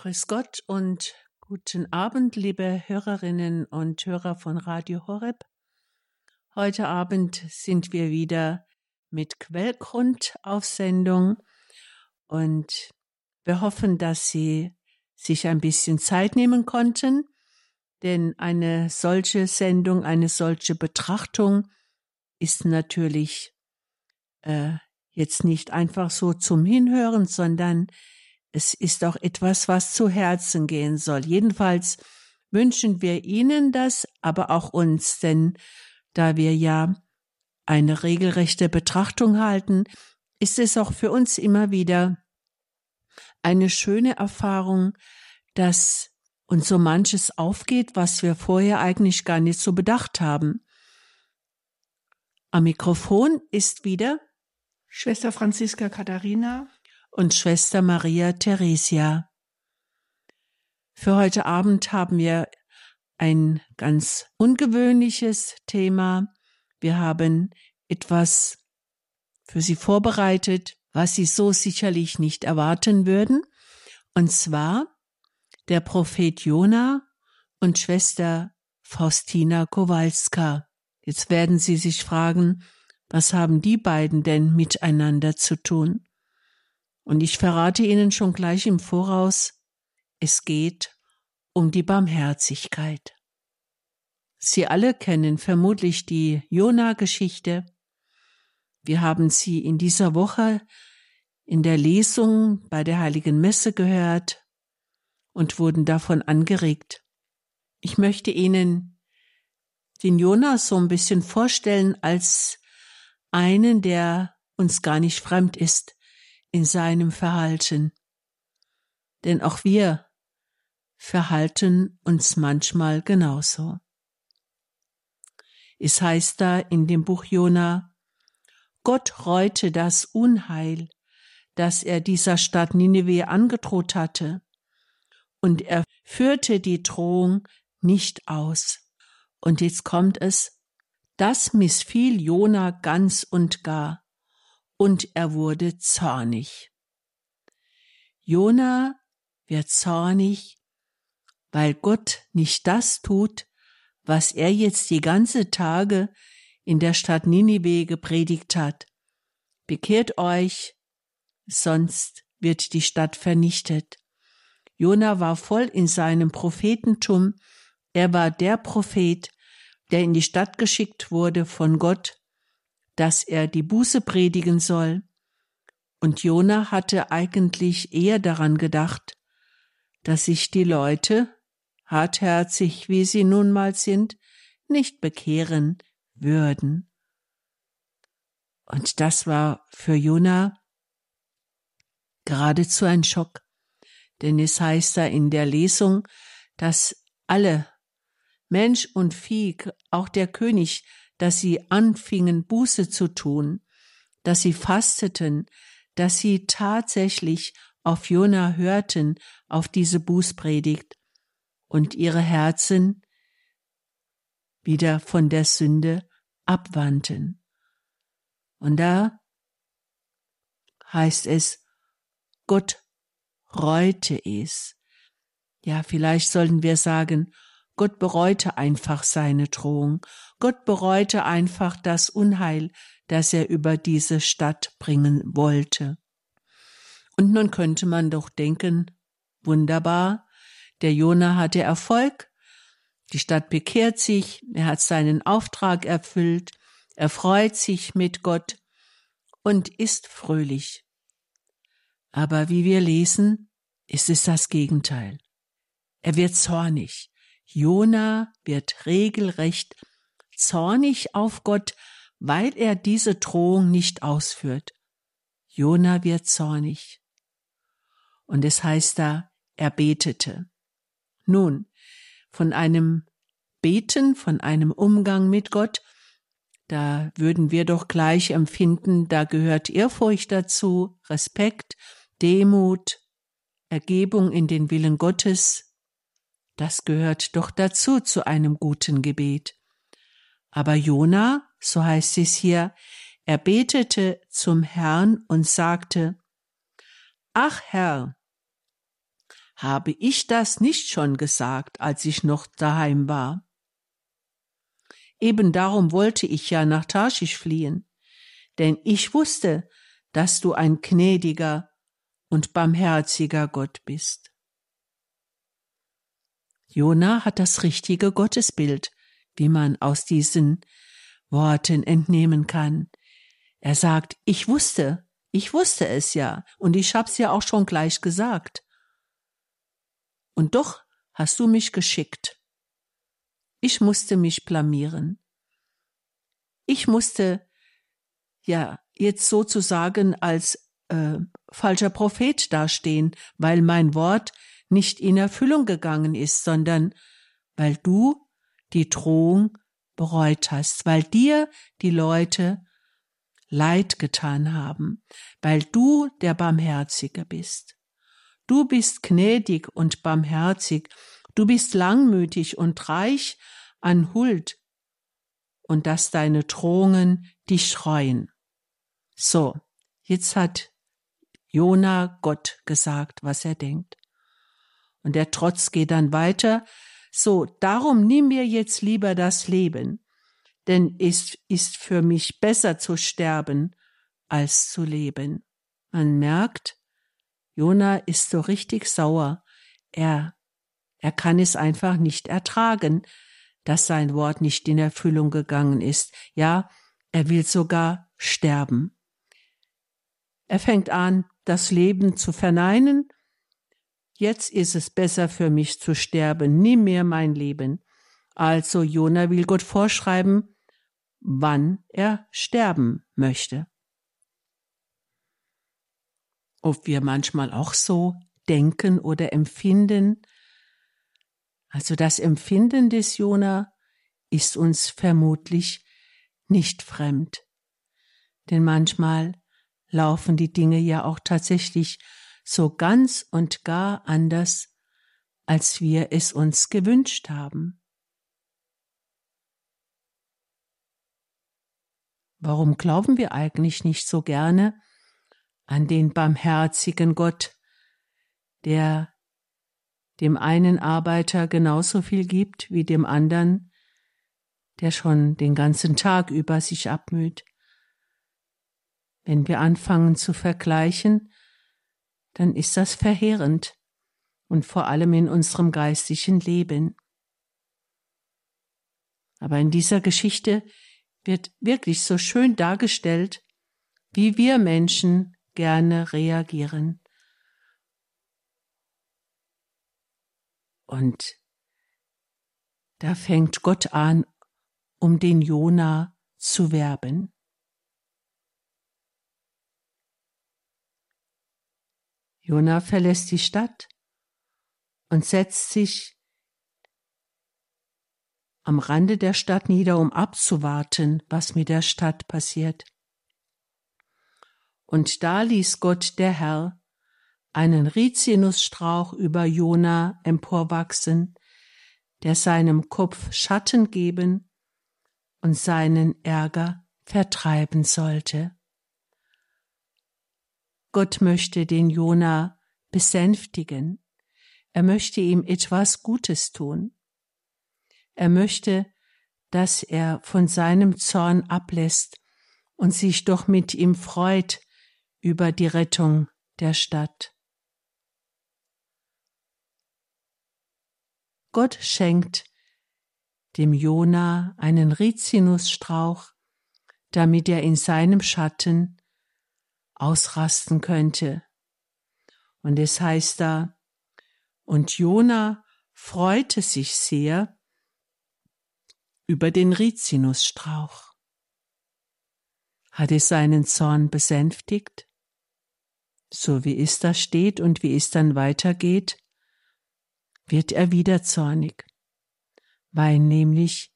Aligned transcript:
Grüß 0.00 0.28
Gott 0.28 0.60
und 0.66 1.12
guten 1.40 1.92
Abend, 1.92 2.36
liebe 2.36 2.84
Hörerinnen 2.86 3.64
und 3.64 4.06
Hörer 4.06 4.36
von 4.36 4.56
Radio 4.56 5.04
Horeb. 5.08 5.44
Heute 6.54 6.86
Abend 6.86 7.44
sind 7.48 7.92
wir 7.92 8.08
wieder 8.08 8.64
mit 9.10 9.40
Quellgrund 9.40 10.36
auf 10.44 10.64
Sendung 10.64 11.38
und 12.28 12.90
wir 13.42 13.60
hoffen, 13.60 13.98
dass 13.98 14.28
Sie 14.28 14.72
sich 15.16 15.48
ein 15.48 15.58
bisschen 15.58 15.98
Zeit 15.98 16.36
nehmen 16.36 16.64
konnten, 16.64 17.24
denn 18.04 18.38
eine 18.38 18.90
solche 18.90 19.48
Sendung, 19.48 20.04
eine 20.04 20.28
solche 20.28 20.76
Betrachtung 20.76 21.66
ist 22.38 22.64
natürlich 22.64 23.52
äh, 24.42 24.74
jetzt 25.10 25.42
nicht 25.42 25.72
einfach 25.72 26.12
so 26.12 26.34
zum 26.34 26.64
Hinhören, 26.64 27.26
sondern 27.26 27.88
es 28.52 28.74
ist 28.74 29.04
auch 29.04 29.16
etwas, 29.16 29.68
was 29.68 29.92
zu 29.92 30.08
Herzen 30.08 30.66
gehen 30.66 30.96
soll. 30.96 31.24
Jedenfalls 31.24 31.98
wünschen 32.50 33.02
wir 33.02 33.24
Ihnen 33.24 33.72
das, 33.72 34.08
aber 34.22 34.50
auch 34.50 34.70
uns, 34.70 35.18
denn 35.18 35.54
da 36.14 36.36
wir 36.36 36.56
ja 36.56 36.94
eine 37.66 38.02
regelrechte 38.02 38.68
Betrachtung 38.68 39.38
halten, 39.38 39.84
ist 40.40 40.58
es 40.58 40.76
auch 40.76 40.92
für 40.92 41.10
uns 41.10 41.36
immer 41.38 41.70
wieder 41.70 42.16
eine 43.42 43.68
schöne 43.68 44.16
Erfahrung, 44.16 44.92
dass 45.54 46.10
uns 46.46 46.68
so 46.68 46.78
manches 46.78 47.36
aufgeht, 47.36 47.90
was 47.94 48.22
wir 48.22 48.34
vorher 48.34 48.80
eigentlich 48.80 49.24
gar 49.24 49.40
nicht 49.40 49.60
so 49.60 49.72
bedacht 49.72 50.20
haben. 50.20 50.64
Am 52.50 52.64
Mikrofon 52.64 53.40
ist 53.50 53.84
wieder 53.84 54.18
Schwester 54.86 55.32
Franziska 55.32 55.90
Katharina 55.90 56.66
und 57.10 57.34
Schwester 57.34 57.82
Maria 57.82 58.32
Theresia. 58.32 59.28
Für 60.94 61.16
heute 61.16 61.46
Abend 61.46 61.92
haben 61.92 62.18
wir 62.18 62.48
ein 63.18 63.60
ganz 63.76 64.26
ungewöhnliches 64.36 65.56
Thema. 65.66 66.26
Wir 66.80 66.98
haben 66.98 67.50
etwas 67.88 68.58
für 69.44 69.60
Sie 69.60 69.76
vorbereitet, 69.76 70.76
was 70.92 71.14
Sie 71.14 71.26
so 71.26 71.52
sicherlich 71.52 72.18
nicht 72.18 72.44
erwarten 72.44 73.06
würden. 73.06 73.42
Und 74.14 74.30
zwar 74.30 74.86
der 75.68 75.80
Prophet 75.80 76.40
Jona 76.40 77.02
und 77.60 77.78
Schwester 77.78 78.52
Faustina 78.82 79.66
Kowalska. 79.66 80.66
Jetzt 81.04 81.30
werden 81.30 81.58
Sie 81.58 81.76
sich 81.76 82.04
fragen, 82.04 82.62
was 83.08 83.32
haben 83.32 83.62
die 83.62 83.76
beiden 83.76 84.22
denn 84.22 84.54
miteinander 84.54 85.36
zu 85.36 85.56
tun? 85.56 86.07
Und 87.08 87.22
ich 87.22 87.38
verrate 87.38 87.82
Ihnen 87.84 88.12
schon 88.12 88.34
gleich 88.34 88.66
im 88.66 88.78
Voraus, 88.78 89.54
es 90.20 90.44
geht 90.44 90.94
um 91.54 91.70
die 91.70 91.82
Barmherzigkeit. 91.82 93.14
Sie 94.36 94.66
alle 94.66 94.92
kennen 94.92 95.38
vermutlich 95.38 96.04
die 96.04 96.42
Jona-Geschichte. 96.50 97.64
Wir 98.82 99.00
haben 99.00 99.30
sie 99.30 99.64
in 99.64 99.78
dieser 99.78 100.14
Woche 100.14 100.60
in 101.46 101.62
der 101.62 101.78
Lesung 101.78 102.68
bei 102.68 102.84
der 102.84 102.98
Heiligen 102.98 103.40
Messe 103.40 103.72
gehört 103.72 104.44
und 105.32 105.58
wurden 105.58 105.86
davon 105.86 106.20
angeregt. 106.20 107.06
Ich 107.80 107.96
möchte 107.96 108.30
Ihnen 108.30 109.00
den 110.02 110.18
Jona 110.18 110.58
so 110.58 110.76
ein 110.76 110.88
bisschen 110.88 111.22
vorstellen 111.22 111.96
als 112.02 112.58
einen, 113.30 113.80
der 113.80 114.34
uns 114.56 114.82
gar 114.82 115.00
nicht 115.00 115.20
fremd 115.20 115.56
ist 115.56 115.94
in 116.50 116.64
seinem 116.64 117.12
Verhalten. 117.12 117.92
Denn 119.24 119.42
auch 119.42 119.64
wir 119.64 120.06
verhalten 120.96 121.98
uns 122.04 122.36
manchmal 122.36 123.02
genauso. 123.02 123.78
Es 125.78 126.02
heißt 126.02 126.40
da 126.40 126.58
in 126.58 126.86
dem 126.86 127.04
Buch 127.04 127.24
Jona, 127.24 127.94
Gott 128.82 129.26
reute 129.26 129.70
das 129.70 130.04
Unheil, 130.04 130.88
das 131.54 131.82
er 131.82 132.00
dieser 132.00 132.36
Stadt 132.36 132.74
Nineveh 132.74 133.24
angedroht 133.24 133.94
hatte, 133.94 134.42
und 135.40 135.62
er 135.62 135.84
führte 136.04 136.58
die 136.58 136.82
Drohung 136.82 137.46
nicht 137.80 138.26
aus. 138.26 138.80
Und 139.40 139.60
jetzt 139.60 139.84
kommt 139.84 140.20
es, 140.20 140.60
das 141.16 141.52
missfiel 141.52 142.20
Jona 142.20 142.70
ganz 142.70 143.24
und 143.28 143.62
gar, 143.62 144.04
und 144.78 145.08
er 145.14 145.34
wurde 145.34 145.76
zornig. 145.76 146.70
Jona 148.22 148.94
wird 149.46 149.68
zornig, 149.68 150.56
weil 151.50 151.74
Gott 151.74 152.22
nicht 152.32 152.66
das 152.66 153.02
tut, 153.02 153.46
was 154.04 154.32
er 154.32 154.52
jetzt 154.52 154.88
die 154.90 155.00
ganze 155.00 155.50
Tage 155.50 156.08
in 156.64 156.78
der 156.78 156.94
Stadt 156.94 157.26
Ninive 157.26 157.86
gepredigt 157.86 158.56
hat. 158.56 158.86
Bekehrt 159.66 160.16
euch, 160.16 160.74
sonst 161.46 162.24
wird 162.38 162.72
die 162.72 162.82
Stadt 162.82 163.16
vernichtet. 163.16 163.98
Jona 164.76 165.18
war 165.18 165.36
voll 165.36 165.64
in 165.64 165.88
seinem 165.88 166.30
Prophetentum. 166.30 167.34
Er 167.92 168.12
war 168.12 168.30
der 168.30 168.56
Prophet, 168.56 169.30
der 169.90 170.00
in 170.00 170.14
die 170.14 170.22
Stadt 170.22 170.56
geschickt 170.56 171.10
wurde 171.10 171.46
von 171.46 171.78
Gott, 171.78 172.17
dass 172.98 173.22
er 173.22 173.46
die 173.46 173.62
Buße 173.62 174.00
predigen 174.00 174.58
soll. 174.58 175.04
Und 176.00 176.24
Jona 176.24 176.72
hatte 176.72 177.12
eigentlich 177.12 177.94
eher 177.94 178.18
daran 178.18 178.58
gedacht, 178.58 179.16
dass 180.02 180.24
sich 180.24 180.50
die 180.50 180.64
Leute, 180.64 181.32
hartherzig 181.86 182.88
wie 182.88 183.04
sie 183.04 183.22
nun 183.22 183.52
mal 183.52 183.76
sind, 183.76 184.16
nicht 184.66 185.00
bekehren 185.00 185.78
würden. 186.14 186.90
Und 188.64 188.98
das 188.98 189.28
war 189.28 189.64
für 189.70 189.94
Jona 189.94 190.60
geradezu 192.24 192.84
ein 192.84 193.04
Schock, 193.04 193.42
denn 194.22 194.40
es 194.40 194.60
heißt 194.60 194.96
da 194.96 195.06
in 195.06 195.30
der 195.30 195.46
Lesung, 195.46 196.06
dass 196.56 197.04
alle 197.28 197.68
Mensch 198.48 198.88
und 198.92 199.14
Vieh, 199.14 199.56
auch 199.92 200.08
der 200.08 200.26
König, 200.26 200.84
dass 201.18 201.40
sie 201.40 201.70
anfingen, 201.70 202.44
Buße 202.46 202.88
zu 202.88 203.08
tun, 203.08 203.60
dass 204.22 204.42
sie 204.42 204.52
fasteten, 204.52 205.46
dass 205.94 206.18
sie 206.18 206.46
tatsächlich 206.46 207.54
auf 207.82 208.10
Jona 208.10 208.54
hörten, 208.54 209.16
auf 209.48 209.68
diese 209.68 210.00
Bußpredigt 210.00 210.96
und 211.68 211.94
ihre 211.94 212.20
Herzen 212.20 213.02
wieder 214.62 215.00
von 215.00 215.28
der 215.28 215.44
Sünde 215.44 216.08
abwandten. 216.44 217.42
Und 218.58 218.76
da 218.76 219.18
heißt 220.92 221.26
es, 221.26 221.64
Gott 222.46 222.82
reute 223.54 224.18
es. 224.24 224.76
Ja, 225.64 225.82
vielleicht 225.82 226.30
sollten 226.30 226.62
wir 226.62 226.76
sagen, 226.76 227.32
Gott 227.78 227.98
bereute 227.98 228.58
einfach 228.58 229.04
seine 229.04 229.48
Drohung. 229.48 230.04
Gott 230.40 230.66
bereute 230.66 231.24
einfach 231.24 231.76
das 231.76 232.10
Unheil, 232.10 232.70
das 233.06 233.32
er 233.32 233.48
über 233.48 233.78
diese 233.78 234.20
Stadt 234.20 234.74
bringen 234.78 235.22
wollte. 235.24 235.96
Und 237.16 237.32
nun 237.32 237.50
könnte 237.50 237.86
man 237.86 238.10
doch 238.10 238.28
denken, 238.28 238.90
wunderbar, 239.42 240.26
der 240.82 240.92
Jona 240.92 241.36
hatte 241.36 241.62
Erfolg, 241.62 242.30
die 243.12 243.18
Stadt 243.18 243.48
bekehrt 243.48 243.98
sich, 243.98 244.44
er 244.54 244.66
hat 244.66 244.80
seinen 244.80 245.22
Auftrag 245.22 245.86
erfüllt, 245.86 246.50
er 246.96 247.08
freut 247.08 247.56
sich 247.56 247.94
mit 247.94 248.22
Gott 248.22 248.58
und 249.42 249.68
ist 249.68 250.08
fröhlich. 250.08 250.84
Aber 252.10 252.48
wie 252.48 252.64
wir 252.64 252.80
lesen, 252.80 253.50
ist 253.86 254.10
es 254.10 254.24
das 254.24 254.48
Gegenteil. 254.48 255.18
Er 256.02 256.16
wird 256.16 256.34
zornig, 256.34 257.10
Jona 257.50 258.32
wird 258.44 258.86
regelrecht 258.86 259.74
zornig 260.36 261.14
auf 261.14 261.44
Gott, 261.44 261.74
weil 262.18 262.56
er 262.56 262.76
diese 262.76 263.14
Drohung 263.14 263.70
nicht 263.70 264.02
ausführt. 264.02 264.74
Jona 265.48 266.04
wird 266.04 266.26
zornig. 266.26 267.00
Und 268.26 268.44
es 268.44 268.62
heißt 268.62 268.98
da, 268.98 269.30
er 269.56 269.70
betete. 269.70 270.48
Nun, 271.24 271.66
von 272.30 272.52
einem 272.52 273.06
Beten, 273.62 274.14
von 274.14 274.40
einem 274.40 274.70
Umgang 274.70 275.30
mit 275.30 275.50
Gott, 275.50 275.82
da 276.68 277.10
würden 277.16 277.50
wir 277.50 277.64
doch 277.64 277.88
gleich 277.88 278.30
empfinden, 278.30 279.08
da 279.08 279.24
gehört 279.24 279.70
Ehrfurcht 279.70 280.30
dazu, 280.30 280.98
Respekt, 281.08 281.76
Demut, 282.20 283.00
Ergebung 283.70 284.32
in 284.32 284.46
den 284.46 284.70
Willen 284.70 284.98
Gottes, 284.98 285.67
das 286.58 286.84
gehört 286.84 287.36
doch 287.36 287.50
dazu 287.50 288.00
zu 288.00 288.26
einem 288.26 288.58
guten 288.58 289.00
Gebet. 289.00 289.56
Aber 290.50 290.74
Jona, 290.74 291.48
so 291.60 291.84
heißt 291.84 292.18
es 292.18 292.34
hier, 292.34 292.74
er 293.24 293.38
betete 293.38 294.20
zum 294.28 294.64
Herrn 294.64 295.24
und 295.28 295.46
sagte, 295.46 296.18
Ach 297.32 297.60
Herr, 297.66 298.16
Habe 299.54 299.92
ich 299.92 300.26
das 300.26 300.60
nicht 300.60 300.88
schon 300.88 301.16
gesagt, 301.16 301.80
als 301.80 302.04
ich 302.04 302.22
noch 302.22 302.46
daheim 302.46 303.08
war? 303.08 303.44
Eben 305.20 305.52
darum 305.52 305.90
wollte 305.90 306.26
ich 306.26 306.50
ja 306.50 306.64
nach 306.64 306.84
Tarschisch 306.84 307.36
fliehen, 307.36 307.88
denn 308.58 308.78
ich 308.84 309.14
wusste, 309.14 309.68
dass 310.12 310.40
du 310.40 310.54
ein 310.54 310.80
gnädiger 310.80 311.70
und 312.28 312.52
barmherziger 312.52 313.48
Gott 313.48 313.84
bist. 313.84 314.32
Jona 316.78 317.24
hat 317.24 317.40
das 317.40 317.64
richtige 317.64 318.12
Gottesbild, 318.12 318.92
wie 319.34 319.48
man 319.48 319.82
aus 319.82 320.04
diesen 320.04 320.60
Worten 321.28 321.82
entnehmen 321.82 322.46
kann. 322.46 322.88
Er 323.58 323.74
sagt, 323.74 324.16
ich 324.24 324.46
wusste, 324.46 325.04
ich 325.32 325.52
wusste 325.52 325.88
es 325.88 326.14
ja, 326.14 326.44
und 326.56 326.76
ich 326.76 326.94
hab's 326.94 327.18
ja 327.18 327.32
auch 327.32 327.42
schon 327.42 327.66
gleich 327.66 328.00
gesagt. 328.00 328.64
Und 330.34 330.54
doch 330.54 330.84
hast 331.14 331.40
du 331.40 331.48
mich 331.48 331.72
geschickt. 331.72 332.40
Ich 333.58 333.80
musste 333.80 334.16
mich 334.16 334.44
blamieren. 334.44 335.20
Ich 336.64 336.86
musste 336.86 337.44
ja 338.42 338.78
jetzt 338.94 339.28
sozusagen 339.28 340.14
als 340.14 340.70
äh, 340.86 341.18
falscher 341.50 341.90
Prophet 341.90 342.52
dastehen, 342.52 343.16
weil 343.36 343.62
mein 343.62 343.94
Wort 343.94 344.30
nicht 344.68 345.00
in 345.00 345.16
Erfüllung 345.16 345.66
gegangen 345.66 346.14
ist, 346.14 346.44
sondern 346.44 346.94
weil 347.56 347.76
du 347.82 348.28
die 348.72 348.88
Drohung 348.88 349.56
bereut 349.96 350.50
hast, 350.50 350.86
weil 350.86 351.02
dir 351.02 351.50
die 351.82 351.90
Leute 351.90 352.62
Leid 353.48 353.98
getan 353.98 354.52
haben, 354.52 355.02
weil 355.40 355.62
du 355.62 356.08
der 356.20 356.34
Barmherzige 356.34 357.24
bist. 357.24 357.76
Du 358.46 358.66
bist 358.66 359.02
gnädig 359.02 359.68
und 359.74 360.02
barmherzig, 360.02 360.88
du 361.34 361.46
bist 361.46 361.74
langmütig 361.74 362.58
und 362.58 362.88
reich 362.88 363.38
an 363.80 364.12
Huld, 364.12 364.58
und 365.68 365.86
dass 365.86 366.10
deine 366.10 366.44
Drohungen 366.44 367.30
dich 367.48 367.68
schreuen. 367.68 368.32
So, 369.14 369.54
jetzt 370.02 370.34
hat 370.34 370.72
Jona 371.48 372.18
Gott 372.22 372.60
gesagt, 372.64 373.22
was 373.22 373.44
er 373.44 373.54
denkt. 373.54 373.97
Und 375.08 375.14
der 375.14 375.30
Trotz 375.30 375.70
geht 375.70 375.90
dann 375.90 376.12
weiter. 376.12 376.66
So, 377.10 377.46
darum 377.60 378.06
nimm 378.06 378.28
mir 378.28 378.46
jetzt 378.46 378.82
lieber 378.82 379.14
das 379.14 379.48
Leben, 379.48 380.04
denn 380.66 380.96
es 380.98 381.38
ist 381.48 381.78
für 381.78 382.02
mich 382.02 382.40
besser 382.40 382.76
zu 382.76 382.98
sterben 382.98 383.74
als 384.28 384.70
zu 384.70 384.84
leben. 384.84 385.46
Man 385.92 386.18
merkt, 386.18 386.76
Jona 387.54 387.96
ist 387.96 388.28
so 388.28 388.40
richtig 388.40 388.84
sauer. 388.84 389.42
Er, 389.92 390.34
er 390.98 391.12
kann 391.12 391.38
es 391.38 391.56
einfach 391.56 391.96
nicht 391.96 392.28
ertragen, 392.28 393.00
dass 393.64 393.86
sein 393.86 394.12
Wort 394.12 394.42
nicht 394.42 394.68
in 394.68 394.76
Erfüllung 394.76 395.30
gegangen 395.30 395.80
ist. 395.80 396.14
Ja, 396.34 396.68
er 397.12 397.30
will 397.30 397.46
sogar 397.46 398.10
sterben. 398.18 398.94
Er 400.48 400.58
fängt 400.58 400.90
an, 400.90 401.24
das 401.46 401.70
Leben 401.70 402.18
zu 402.18 402.30
verneinen. 402.34 403.08
Jetzt 404.18 404.50
ist 404.50 404.74
es 404.74 404.90
besser 404.90 405.28
für 405.28 405.48
mich 405.48 405.80
zu 405.80 405.94
sterben, 405.94 406.58
nie 406.58 406.76
mehr 406.76 407.04
mein 407.04 407.34
Leben. 407.34 407.84
Also 408.34 408.82
Jona 408.82 409.30
will 409.30 409.44
Gott 409.44 409.62
vorschreiben, 409.62 410.56
wann 411.20 411.84
er 411.88 412.26
sterben 412.30 413.04
möchte 413.14 413.66
ob 416.62 416.86
wir 416.86 417.00
manchmal 417.00 417.52
auch 417.52 417.74
so 417.74 418.14
denken 418.48 418.98
oder 418.98 419.32
empfinden. 419.32 420.22
Also 421.68 421.94
das 421.94 422.18
Empfinden 422.18 422.90
des 422.90 423.18
Jona 423.18 423.72
ist 424.30 424.56
uns 424.56 424.88
vermutlich 424.88 425.84
nicht 426.48 426.82
fremd. 426.82 427.44
Denn 428.50 428.64
manchmal 428.64 429.32
laufen 429.90 430.36
die 430.36 430.52
Dinge 430.52 430.78
ja 430.78 431.04
auch 431.04 431.18
tatsächlich 431.22 431.98
so 432.50 432.74
ganz 432.74 433.26
und 433.30 433.62
gar 433.64 434.08
anders, 434.08 434.74
als 435.44 435.82
wir 435.82 436.12
es 436.12 436.32
uns 436.32 436.70
gewünscht 436.70 437.28
haben. 437.28 437.82
Warum 442.38 442.78
glauben 442.78 443.18
wir 443.18 443.32
eigentlich 443.32 443.84
nicht 443.84 444.06
so 444.06 444.22
gerne 444.22 444.80
an 445.66 445.88
den 445.88 446.14
barmherzigen 446.14 447.14
Gott, 447.14 447.54
der 448.64 449.12
dem 450.20 450.38
einen 450.38 450.78
Arbeiter 450.78 451.48
genauso 451.48 452.00
viel 452.00 452.26
gibt 452.26 452.70
wie 452.70 452.84
dem 452.84 453.04
anderen, 453.04 453.70
der 454.80 454.90
schon 454.90 455.36
den 455.36 455.54
ganzen 455.54 455.96
Tag 455.96 456.30
über 456.30 456.62
sich 456.62 456.88
abmüht. 456.88 457.44
Wenn 459.24 459.46
wir 459.48 459.60
anfangen 459.60 460.16
zu 460.16 460.32
vergleichen, 460.32 461.30
dann 462.38 462.54
ist 462.54 462.76
das 462.76 462.94
verheerend 462.94 463.76
und 464.46 464.64
vor 464.64 464.86
allem 464.86 465.12
in 465.12 465.28
unserem 465.28 465.72
geistigen 465.72 466.38
Leben. 466.38 466.96
Aber 469.40 469.58
in 469.58 469.72
dieser 469.72 470.00
Geschichte 470.00 470.62
wird 471.24 471.50
wirklich 471.58 472.02
so 472.02 472.16
schön 472.16 472.54
dargestellt, 472.54 473.44
wie 474.12 474.38
wir 474.38 474.58
Menschen 474.58 475.36
gerne 475.54 476.12
reagieren. 476.12 477.00
Und 480.86 481.34
da 483.00 483.16
fängt 483.16 483.62
Gott 483.62 483.92
an, 483.92 484.24
um 485.00 485.18
den 485.18 485.42
Jona 485.42 486.16
zu 486.36 486.70
werben. 486.70 487.32
Jona 492.48 492.80
verlässt 492.80 493.30
die 493.30 493.38
Stadt 493.38 493.88
und 495.10 495.22
setzt 495.22 495.68
sich 495.68 496.18
am 498.62 498.78
Rande 498.78 499.18
der 499.18 499.34
Stadt 499.34 499.68
nieder, 499.68 499.98
um 499.98 500.14
abzuwarten, 500.14 501.22
was 501.28 501.54
mit 501.54 501.68
der 501.68 501.82
Stadt 501.82 502.26
passiert. 502.26 502.86
Und 504.86 505.22
da 505.22 505.42
ließ 505.42 505.80
Gott 505.80 506.18
der 506.18 506.32
Herr 506.32 506.80
einen 507.52 507.86
Rizinusstrauch 507.86 509.12
über 509.12 509.44
Jona 509.44 510.18
emporwachsen, 510.24 511.34
der 512.22 512.34
seinem 512.34 512.88
Kopf 512.88 513.30
Schatten 513.30 513.90
geben 513.90 514.50
und 515.42 515.52
seinen 515.52 516.24
Ärger 516.24 516.82
vertreiben 517.04 517.84
sollte. 517.84 518.57
Gott 520.92 521.20
möchte 521.20 521.66
den 521.66 521.90
Jona 521.90 522.58
besänftigen. 522.90 524.02
Er 524.72 524.82
möchte 524.82 525.20
ihm 525.20 525.44
etwas 525.44 526.02
Gutes 526.02 526.52
tun. 526.52 526.96
Er 528.14 528.28
möchte, 528.28 528.86
dass 529.50 529.82
er 529.82 530.20
von 530.22 530.48
seinem 530.48 530.96
Zorn 530.96 531.42
ablässt 531.44 532.20
und 532.76 532.92
sich 532.92 533.24
doch 533.24 533.48
mit 533.48 533.74
ihm 533.74 533.94
freut, 533.94 534.60
über 535.20 535.52
die 535.52 535.66
Rettung 535.66 536.28
der 536.60 536.74
Stadt. 536.74 537.34
Gott 541.52 541.78
schenkt 541.80 542.44
dem 543.56 543.72
Jona 543.72 544.54
einen 544.58 544.92
Rizinusstrauch, 544.92 546.30
damit 547.10 547.48
er 547.48 547.62
in 547.62 547.74
seinem 547.74 548.20
Schatten 548.20 548.97
ausrasten 549.98 550.80
könnte. 550.80 551.42
Und 552.62 552.78
es 552.78 553.00
heißt 553.00 553.40
da, 553.40 553.76
und 554.64 554.98
Jona 554.98 555.64
freute 555.92 556.62
sich 556.62 556.94
sehr 556.94 557.58
über 559.26 559.50
den 559.50 559.72
Rizinusstrauch. 559.72 561.12
Hat 562.92 563.12
es 563.12 563.28
seinen 563.28 563.64
Zorn 563.64 564.10
besänftigt? 564.10 565.08
so 566.32 566.64
wie 566.64 566.78
es 566.80 566.98
da 566.98 567.14
steht 567.14 567.60
und 567.60 567.82
wie 567.82 567.96
es 567.96 568.10
dann 568.10 568.34
weitergeht, 568.34 569.18
wird 570.46 570.72
er 570.72 570.92
wieder 570.92 571.22
zornig, 571.22 571.86
weil 572.90 573.18
nämlich 573.18 573.92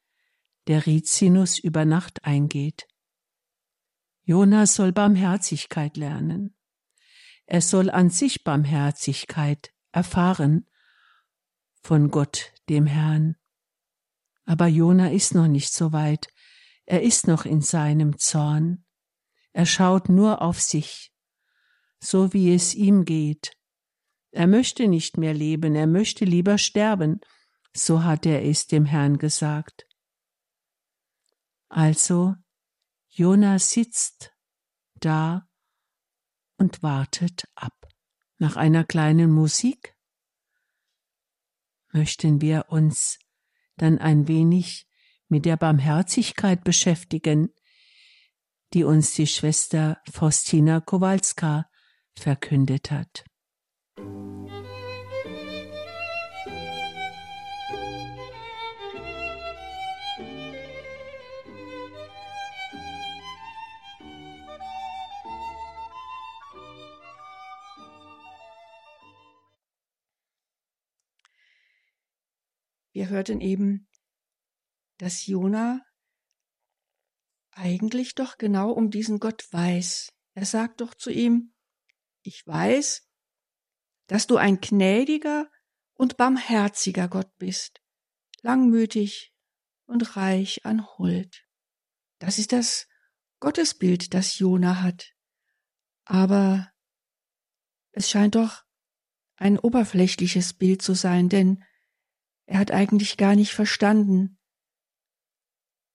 der 0.66 0.86
Rizinus 0.86 1.58
über 1.58 1.84
Nacht 1.84 2.24
eingeht. 2.24 2.86
Jonas 4.24 4.74
soll 4.74 4.92
Barmherzigkeit 4.92 5.96
lernen. 5.96 6.56
Er 7.46 7.60
soll 7.60 7.90
an 7.90 8.10
sich 8.10 8.44
Barmherzigkeit 8.44 9.72
erfahren 9.90 10.66
von 11.82 12.10
Gott, 12.10 12.52
dem 12.68 12.86
Herrn. 12.86 13.36
Aber 14.44 14.66
Jona 14.66 15.10
ist 15.10 15.34
noch 15.34 15.48
nicht 15.48 15.72
so 15.72 15.92
weit. 15.92 16.28
Er 16.84 17.02
ist 17.02 17.26
noch 17.26 17.44
in 17.44 17.60
seinem 17.60 18.18
Zorn. 18.18 18.84
Er 19.52 19.66
schaut 19.66 20.08
nur 20.08 20.40
auf 20.42 20.60
sich 20.60 21.12
so 22.02 22.32
wie 22.32 22.52
es 22.52 22.74
ihm 22.74 23.04
geht. 23.04 23.56
Er 24.32 24.46
möchte 24.46 24.88
nicht 24.88 25.18
mehr 25.18 25.34
leben, 25.34 25.76
er 25.76 25.86
möchte 25.86 26.24
lieber 26.24 26.58
sterben. 26.58 27.20
So 27.74 28.02
hat 28.02 28.26
er 28.26 28.44
es 28.44 28.66
dem 28.66 28.84
Herrn 28.84 29.18
gesagt. 29.18 29.86
Also, 31.68 32.34
Jona 33.14 33.58
sitzt 33.58 34.32
da 34.94 35.46
und 36.56 36.82
wartet 36.82 37.46
ab. 37.54 37.88
Nach 38.38 38.56
einer 38.56 38.84
kleinen 38.84 39.30
Musik 39.30 39.94
möchten 41.92 42.40
wir 42.40 42.66
uns 42.70 43.18
dann 43.76 43.98
ein 43.98 44.28
wenig 44.28 44.88
mit 45.28 45.44
der 45.44 45.58
Barmherzigkeit 45.58 46.64
beschäftigen, 46.64 47.50
die 48.72 48.84
uns 48.84 49.12
die 49.12 49.26
Schwester 49.26 50.00
Faustina 50.10 50.80
Kowalska 50.80 51.68
verkündet 52.14 52.90
hat. 52.90 53.26
Wir 72.92 73.08
hörten 73.08 73.40
eben, 73.40 73.88
dass 74.98 75.26
Jona 75.26 75.80
eigentlich 77.50 78.14
doch 78.14 78.38
genau 78.38 78.70
um 78.70 78.90
diesen 78.90 79.18
Gott 79.18 79.50
weiß. 79.52 80.12
Er 80.34 80.46
sagt 80.46 80.80
doch 80.80 80.94
zu 80.94 81.10
ihm, 81.10 81.54
ich 82.22 82.46
weiß, 82.46 83.08
dass 84.06 84.26
du 84.26 84.36
ein 84.36 84.60
gnädiger 84.60 85.50
und 85.94 86.16
barmherziger 86.16 87.08
Gott 87.08 87.36
bist, 87.38 87.82
langmütig 88.42 89.34
und 89.86 90.16
reich 90.16 90.64
an 90.64 90.86
Huld. 90.98 91.46
Das 92.18 92.38
ist 92.38 92.52
das 92.52 92.88
Gottesbild, 93.40 94.14
das 94.14 94.38
Jona 94.38 94.82
hat. 94.82 95.14
Aber 96.04 96.70
es 97.92 98.10
scheint 98.10 98.34
doch 98.34 98.64
ein 99.36 99.58
oberflächliches 99.58 100.54
Bild 100.54 100.82
zu 100.82 100.94
sein, 100.94 101.28
denn 101.28 101.64
er 102.46 102.58
hat 102.58 102.70
eigentlich 102.70 103.16
gar 103.16 103.36
nicht 103.36 103.52
verstanden, 103.52 104.38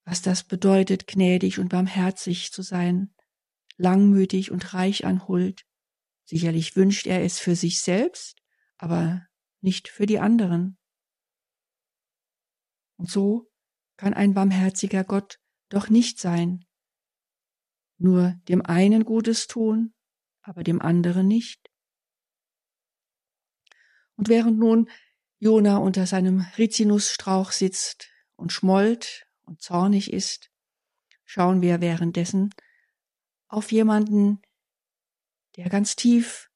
was 0.06 0.22
das 0.22 0.44
bedeutet, 0.44 1.08
gnädig 1.08 1.60
und 1.60 1.70
barmherzig 1.70 2.51
zu 2.51 2.62
sein, 2.62 3.13
langmütig 3.75 4.51
und 4.51 4.74
reich 4.74 5.06
an 5.06 5.27
Huld. 5.27 5.66
Sicherlich 6.25 6.75
wünscht 6.75 7.08
er 7.08 7.24
es 7.24 7.39
für 7.39 7.56
sich 7.56 7.82
selbst, 7.82 8.42
aber 8.77 9.27
nicht 9.62 9.89
für 9.89 10.06
die 10.06 10.20
anderen. 10.20 10.77
Und 12.98 13.10
so 13.10 13.51
kann 13.98 14.13
ein 14.13 14.34
barmherziger 14.34 15.04
Gott 15.04 15.39
doch 15.70 15.89
nicht 15.89 16.20
sein, 16.20 16.66
nur 17.98 18.39
dem 18.48 18.66
einen 18.66 19.04
Gutes 19.04 19.48
tun, 19.48 19.94
aber 20.42 20.63
dem 20.63 20.82
anderen 20.82 21.27
nicht. 21.27 21.70
Und 24.16 24.30
während 24.30 24.58
nun 24.58 24.89
Jona 25.39 25.77
unter 25.77 26.08
seinem 26.08 26.46
Rizinusstrauch 26.58 27.51
sitzt 27.51 28.10
und 28.36 28.51
schmollt 28.51 29.27
und 29.44 29.62
zornig 29.62 30.12
ist, 30.12 30.50
schauen 31.25 31.62
wir 31.62 31.79
währenddessen 31.82 32.53
auf 33.48 33.72
jemanden, 33.72 34.41
der 35.56 35.70
ganz 35.70 35.96
tief 35.96 36.50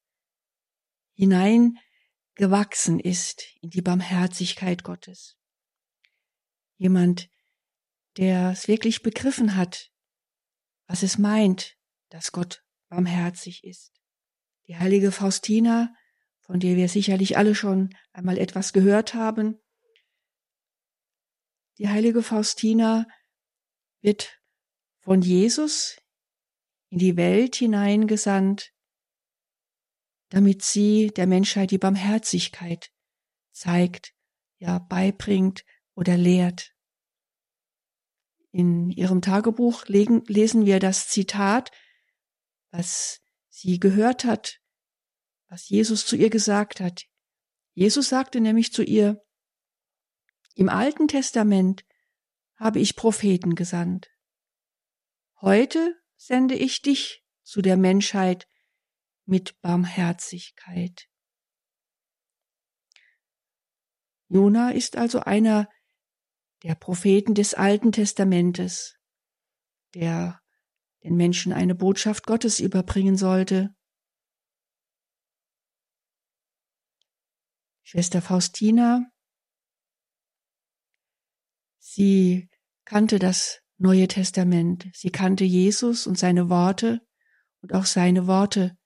hineingewachsen 1.13 2.99
ist 2.99 3.45
in 3.61 3.69
die 3.69 3.81
Barmherzigkeit 3.81 4.83
Gottes. 4.83 5.37
Jemand, 6.77 7.29
der 8.17 8.51
es 8.51 8.67
wirklich 8.67 9.03
begriffen 9.03 9.55
hat, 9.55 9.91
was 10.87 11.03
es 11.03 11.17
meint, 11.17 11.77
dass 12.09 12.31
Gott 12.31 12.63
barmherzig 12.89 13.63
ist. 13.63 13.93
Die 14.67 14.77
heilige 14.77 15.11
Faustina 15.11 15.93
von 16.41 16.59
der 16.59 16.75
wir 16.75 16.89
sicherlich 16.89 17.37
alle 17.37 17.55
schon 17.55 17.95
einmal 18.11 18.37
etwas 18.37 18.73
gehört 18.73 19.13
haben. 19.13 19.59
Die 21.77 21.87
heilige 21.87 22.23
Faustina 22.23 23.07
wird 24.01 24.39
von 24.99 25.21
Jesus 25.21 25.97
in 26.89 26.99
die 26.99 27.15
Welt 27.15 27.55
hineingesandt, 27.55 28.73
damit 30.29 30.63
sie 30.63 31.11
der 31.15 31.27
Menschheit 31.27 31.71
die 31.71 31.77
Barmherzigkeit 31.77 32.91
zeigt, 33.51 34.13
ja 34.57 34.79
beibringt 34.79 35.63
oder 35.95 36.17
lehrt. 36.17 36.73
In 38.51 38.89
ihrem 38.91 39.21
Tagebuch 39.21 39.85
lesen 39.85 40.65
wir 40.65 40.79
das 40.79 41.07
Zitat, 41.07 41.71
was 42.71 43.21
sie 43.49 43.79
gehört 43.79 44.25
hat 44.25 44.60
was 45.51 45.67
Jesus 45.67 46.05
zu 46.05 46.15
ihr 46.15 46.29
gesagt 46.29 46.79
hat. 46.79 47.03
Jesus 47.73 48.07
sagte 48.07 48.39
nämlich 48.39 48.71
zu 48.71 48.83
ihr, 48.83 49.21
im 50.55 50.69
Alten 50.69 51.09
Testament 51.09 51.85
habe 52.55 52.79
ich 52.79 52.95
Propheten 52.95 53.55
gesandt. 53.55 54.09
Heute 55.41 55.95
sende 56.15 56.55
ich 56.55 56.81
dich 56.81 57.25
zu 57.43 57.61
der 57.61 57.75
Menschheit 57.75 58.47
mit 59.25 59.59
Barmherzigkeit. 59.61 61.09
Jona 64.29 64.71
ist 64.71 64.95
also 64.95 65.19
einer 65.19 65.67
der 66.63 66.75
Propheten 66.75 67.33
des 67.33 67.55
Alten 67.55 67.91
Testamentes, 67.91 68.95
der 69.95 70.39
den 71.03 71.17
Menschen 71.17 71.51
eine 71.51 71.75
Botschaft 71.75 72.25
Gottes 72.25 72.61
überbringen 72.61 73.17
sollte. 73.17 73.75
Schwester 77.91 78.21
Faustina. 78.21 79.11
Sie 81.77 82.47
kannte 82.85 83.19
das 83.19 83.59
Neue 83.79 84.07
Testament. 84.07 84.89
Sie 84.93 85.09
kannte 85.09 85.43
Jesus 85.43 86.07
und 86.07 86.17
seine 86.17 86.47
Worte 86.49 87.05
und 87.61 87.73
auch 87.73 87.85
seine 87.85 88.27
Worte 88.27 88.77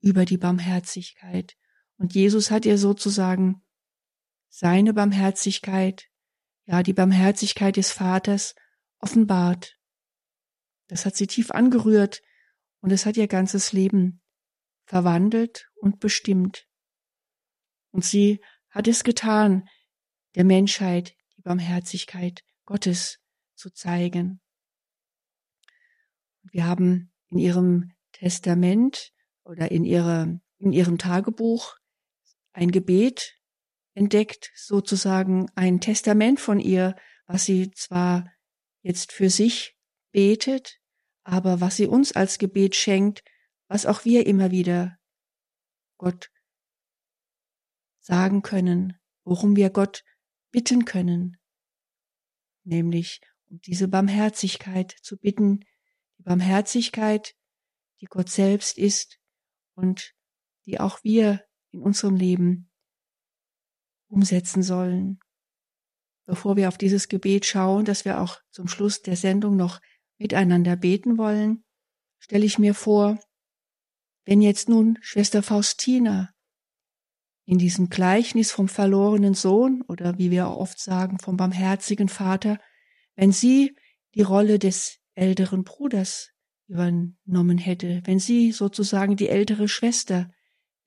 über 0.00 0.24
die 0.24 0.38
Barmherzigkeit. 0.38 1.58
Und 1.98 2.14
Jesus 2.14 2.50
hat 2.50 2.64
ihr 2.64 2.78
sozusagen 2.78 3.62
seine 4.48 4.94
Barmherzigkeit, 4.94 6.08
ja, 6.64 6.82
die 6.82 6.94
Barmherzigkeit 6.94 7.76
des 7.76 7.92
Vaters 7.92 8.54
offenbart. 8.98 9.78
Das 10.86 11.04
hat 11.04 11.16
sie 11.16 11.26
tief 11.26 11.50
angerührt 11.50 12.22
und 12.80 12.92
es 12.92 13.04
hat 13.04 13.18
ihr 13.18 13.28
ganzes 13.28 13.74
Leben 13.74 14.22
verwandelt 14.86 15.70
und 15.74 16.00
bestimmt. 16.00 16.66
Und 17.90 18.06
sie 18.06 18.40
hat 18.74 18.88
es 18.88 19.04
getan, 19.04 19.68
der 20.34 20.44
Menschheit 20.44 21.14
die 21.36 21.42
Barmherzigkeit 21.42 22.42
Gottes 22.64 23.20
zu 23.54 23.70
zeigen. 23.70 24.40
Wir 26.42 26.66
haben 26.66 27.12
in 27.30 27.38
ihrem 27.38 27.92
Testament 28.12 29.12
oder 29.44 29.70
in, 29.70 29.84
ihrer, 29.84 30.40
in 30.58 30.72
ihrem 30.72 30.98
Tagebuch 30.98 31.76
ein 32.52 32.72
Gebet 32.72 33.36
entdeckt, 33.94 34.50
sozusagen 34.56 35.48
ein 35.54 35.80
Testament 35.80 36.40
von 36.40 36.58
ihr, 36.58 36.96
was 37.26 37.44
sie 37.44 37.70
zwar 37.70 38.28
jetzt 38.82 39.12
für 39.12 39.30
sich 39.30 39.76
betet, 40.10 40.80
aber 41.22 41.60
was 41.60 41.76
sie 41.76 41.86
uns 41.86 42.10
als 42.12 42.38
Gebet 42.38 42.74
schenkt, 42.74 43.22
was 43.68 43.86
auch 43.86 44.04
wir 44.04 44.26
immer 44.26 44.50
wieder 44.50 44.98
Gott 45.96 46.30
sagen 48.04 48.42
können, 48.42 48.98
worum 49.24 49.56
wir 49.56 49.70
Gott 49.70 50.04
bitten 50.50 50.84
können, 50.84 51.38
nämlich 52.62 53.22
um 53.46 53.60
diese 53.62 53.88
Barmherzigkeit 53.88 54.94
zu 55.02 55.16
bitten, 55.16 55.60
die 56.18 56.22
Barmherzigkeit, 56.22 57.34
die 58.00 58.06
Gott 58.06 58.28
selbst 58.28 58.76
ist 58.76 59.18
und 59.74 60.14
die 60.66 60.80
auch 60.80 61.02
wir 61.02 61.44
in 61.70 61.80
unserem 61.80 62.16
Leben 62.16 62.70
umsetzen 64.08 64.62
sollen. 64.62 65.18
Bevor 66.26 66.56
wir 66.56 66.68
auf 66.68 66.78
dieses 66.78 67.08
Gebet 67.08 67.46
schauen, 67.46 67.86
dass 67.86 68.04
wir 68.04 68.20
auch 68.20 68.38
zum 68.50 68.68
Schluss 68.68 69.00
der 69.00 69.16
Sendung 69.16 69.56
noch 69.56 69.80
miteinander 70.18 70.76
beten 70.76 71.16
wollen, 71.16 71.64
stelle 72.18 72.44
ich 72.44 72.58
mir 72.58 72.74
vor, 72.74 73.18
wenn 74.26 74.42
jetzt 74.42 74.68
nun 74.68 74.98
Schwester 75.00 75.42
Faustina 75.42 76.33
in 77.46 77.58
diesem 77.58 77.90
Gleichnis 77.90 78.52
vom 78.52 78.68
verlorenen 78.68 79.34
Sohn 79.34 79.82
oder 79.88 80.18
wie 80.18 80.30
wir 80.30 80.48
auch 80.48 80.56
oft 80.56 80.80
sagen, 80.80 81.18
vom 81.18 81.36
barmherzigen 81.36 82.08
Vater, 82.08 82.58
wenn 83.16 83.32
sie 83.32 83.76
die 84.14 84.22
Rolle 84.22 84.58
des 84.58 84.98
älteren 85.14 85.64
Bruders 85.64 86.30
übernommen 86.66 87.58
hätte, 87.58 88.00
wenn 88.04 88.18
sie 88.18 88.52
sozusagen 88.52 89.16
die 89.16 89.28
ältere 89.28 89.68
Schwester 89.68 90.30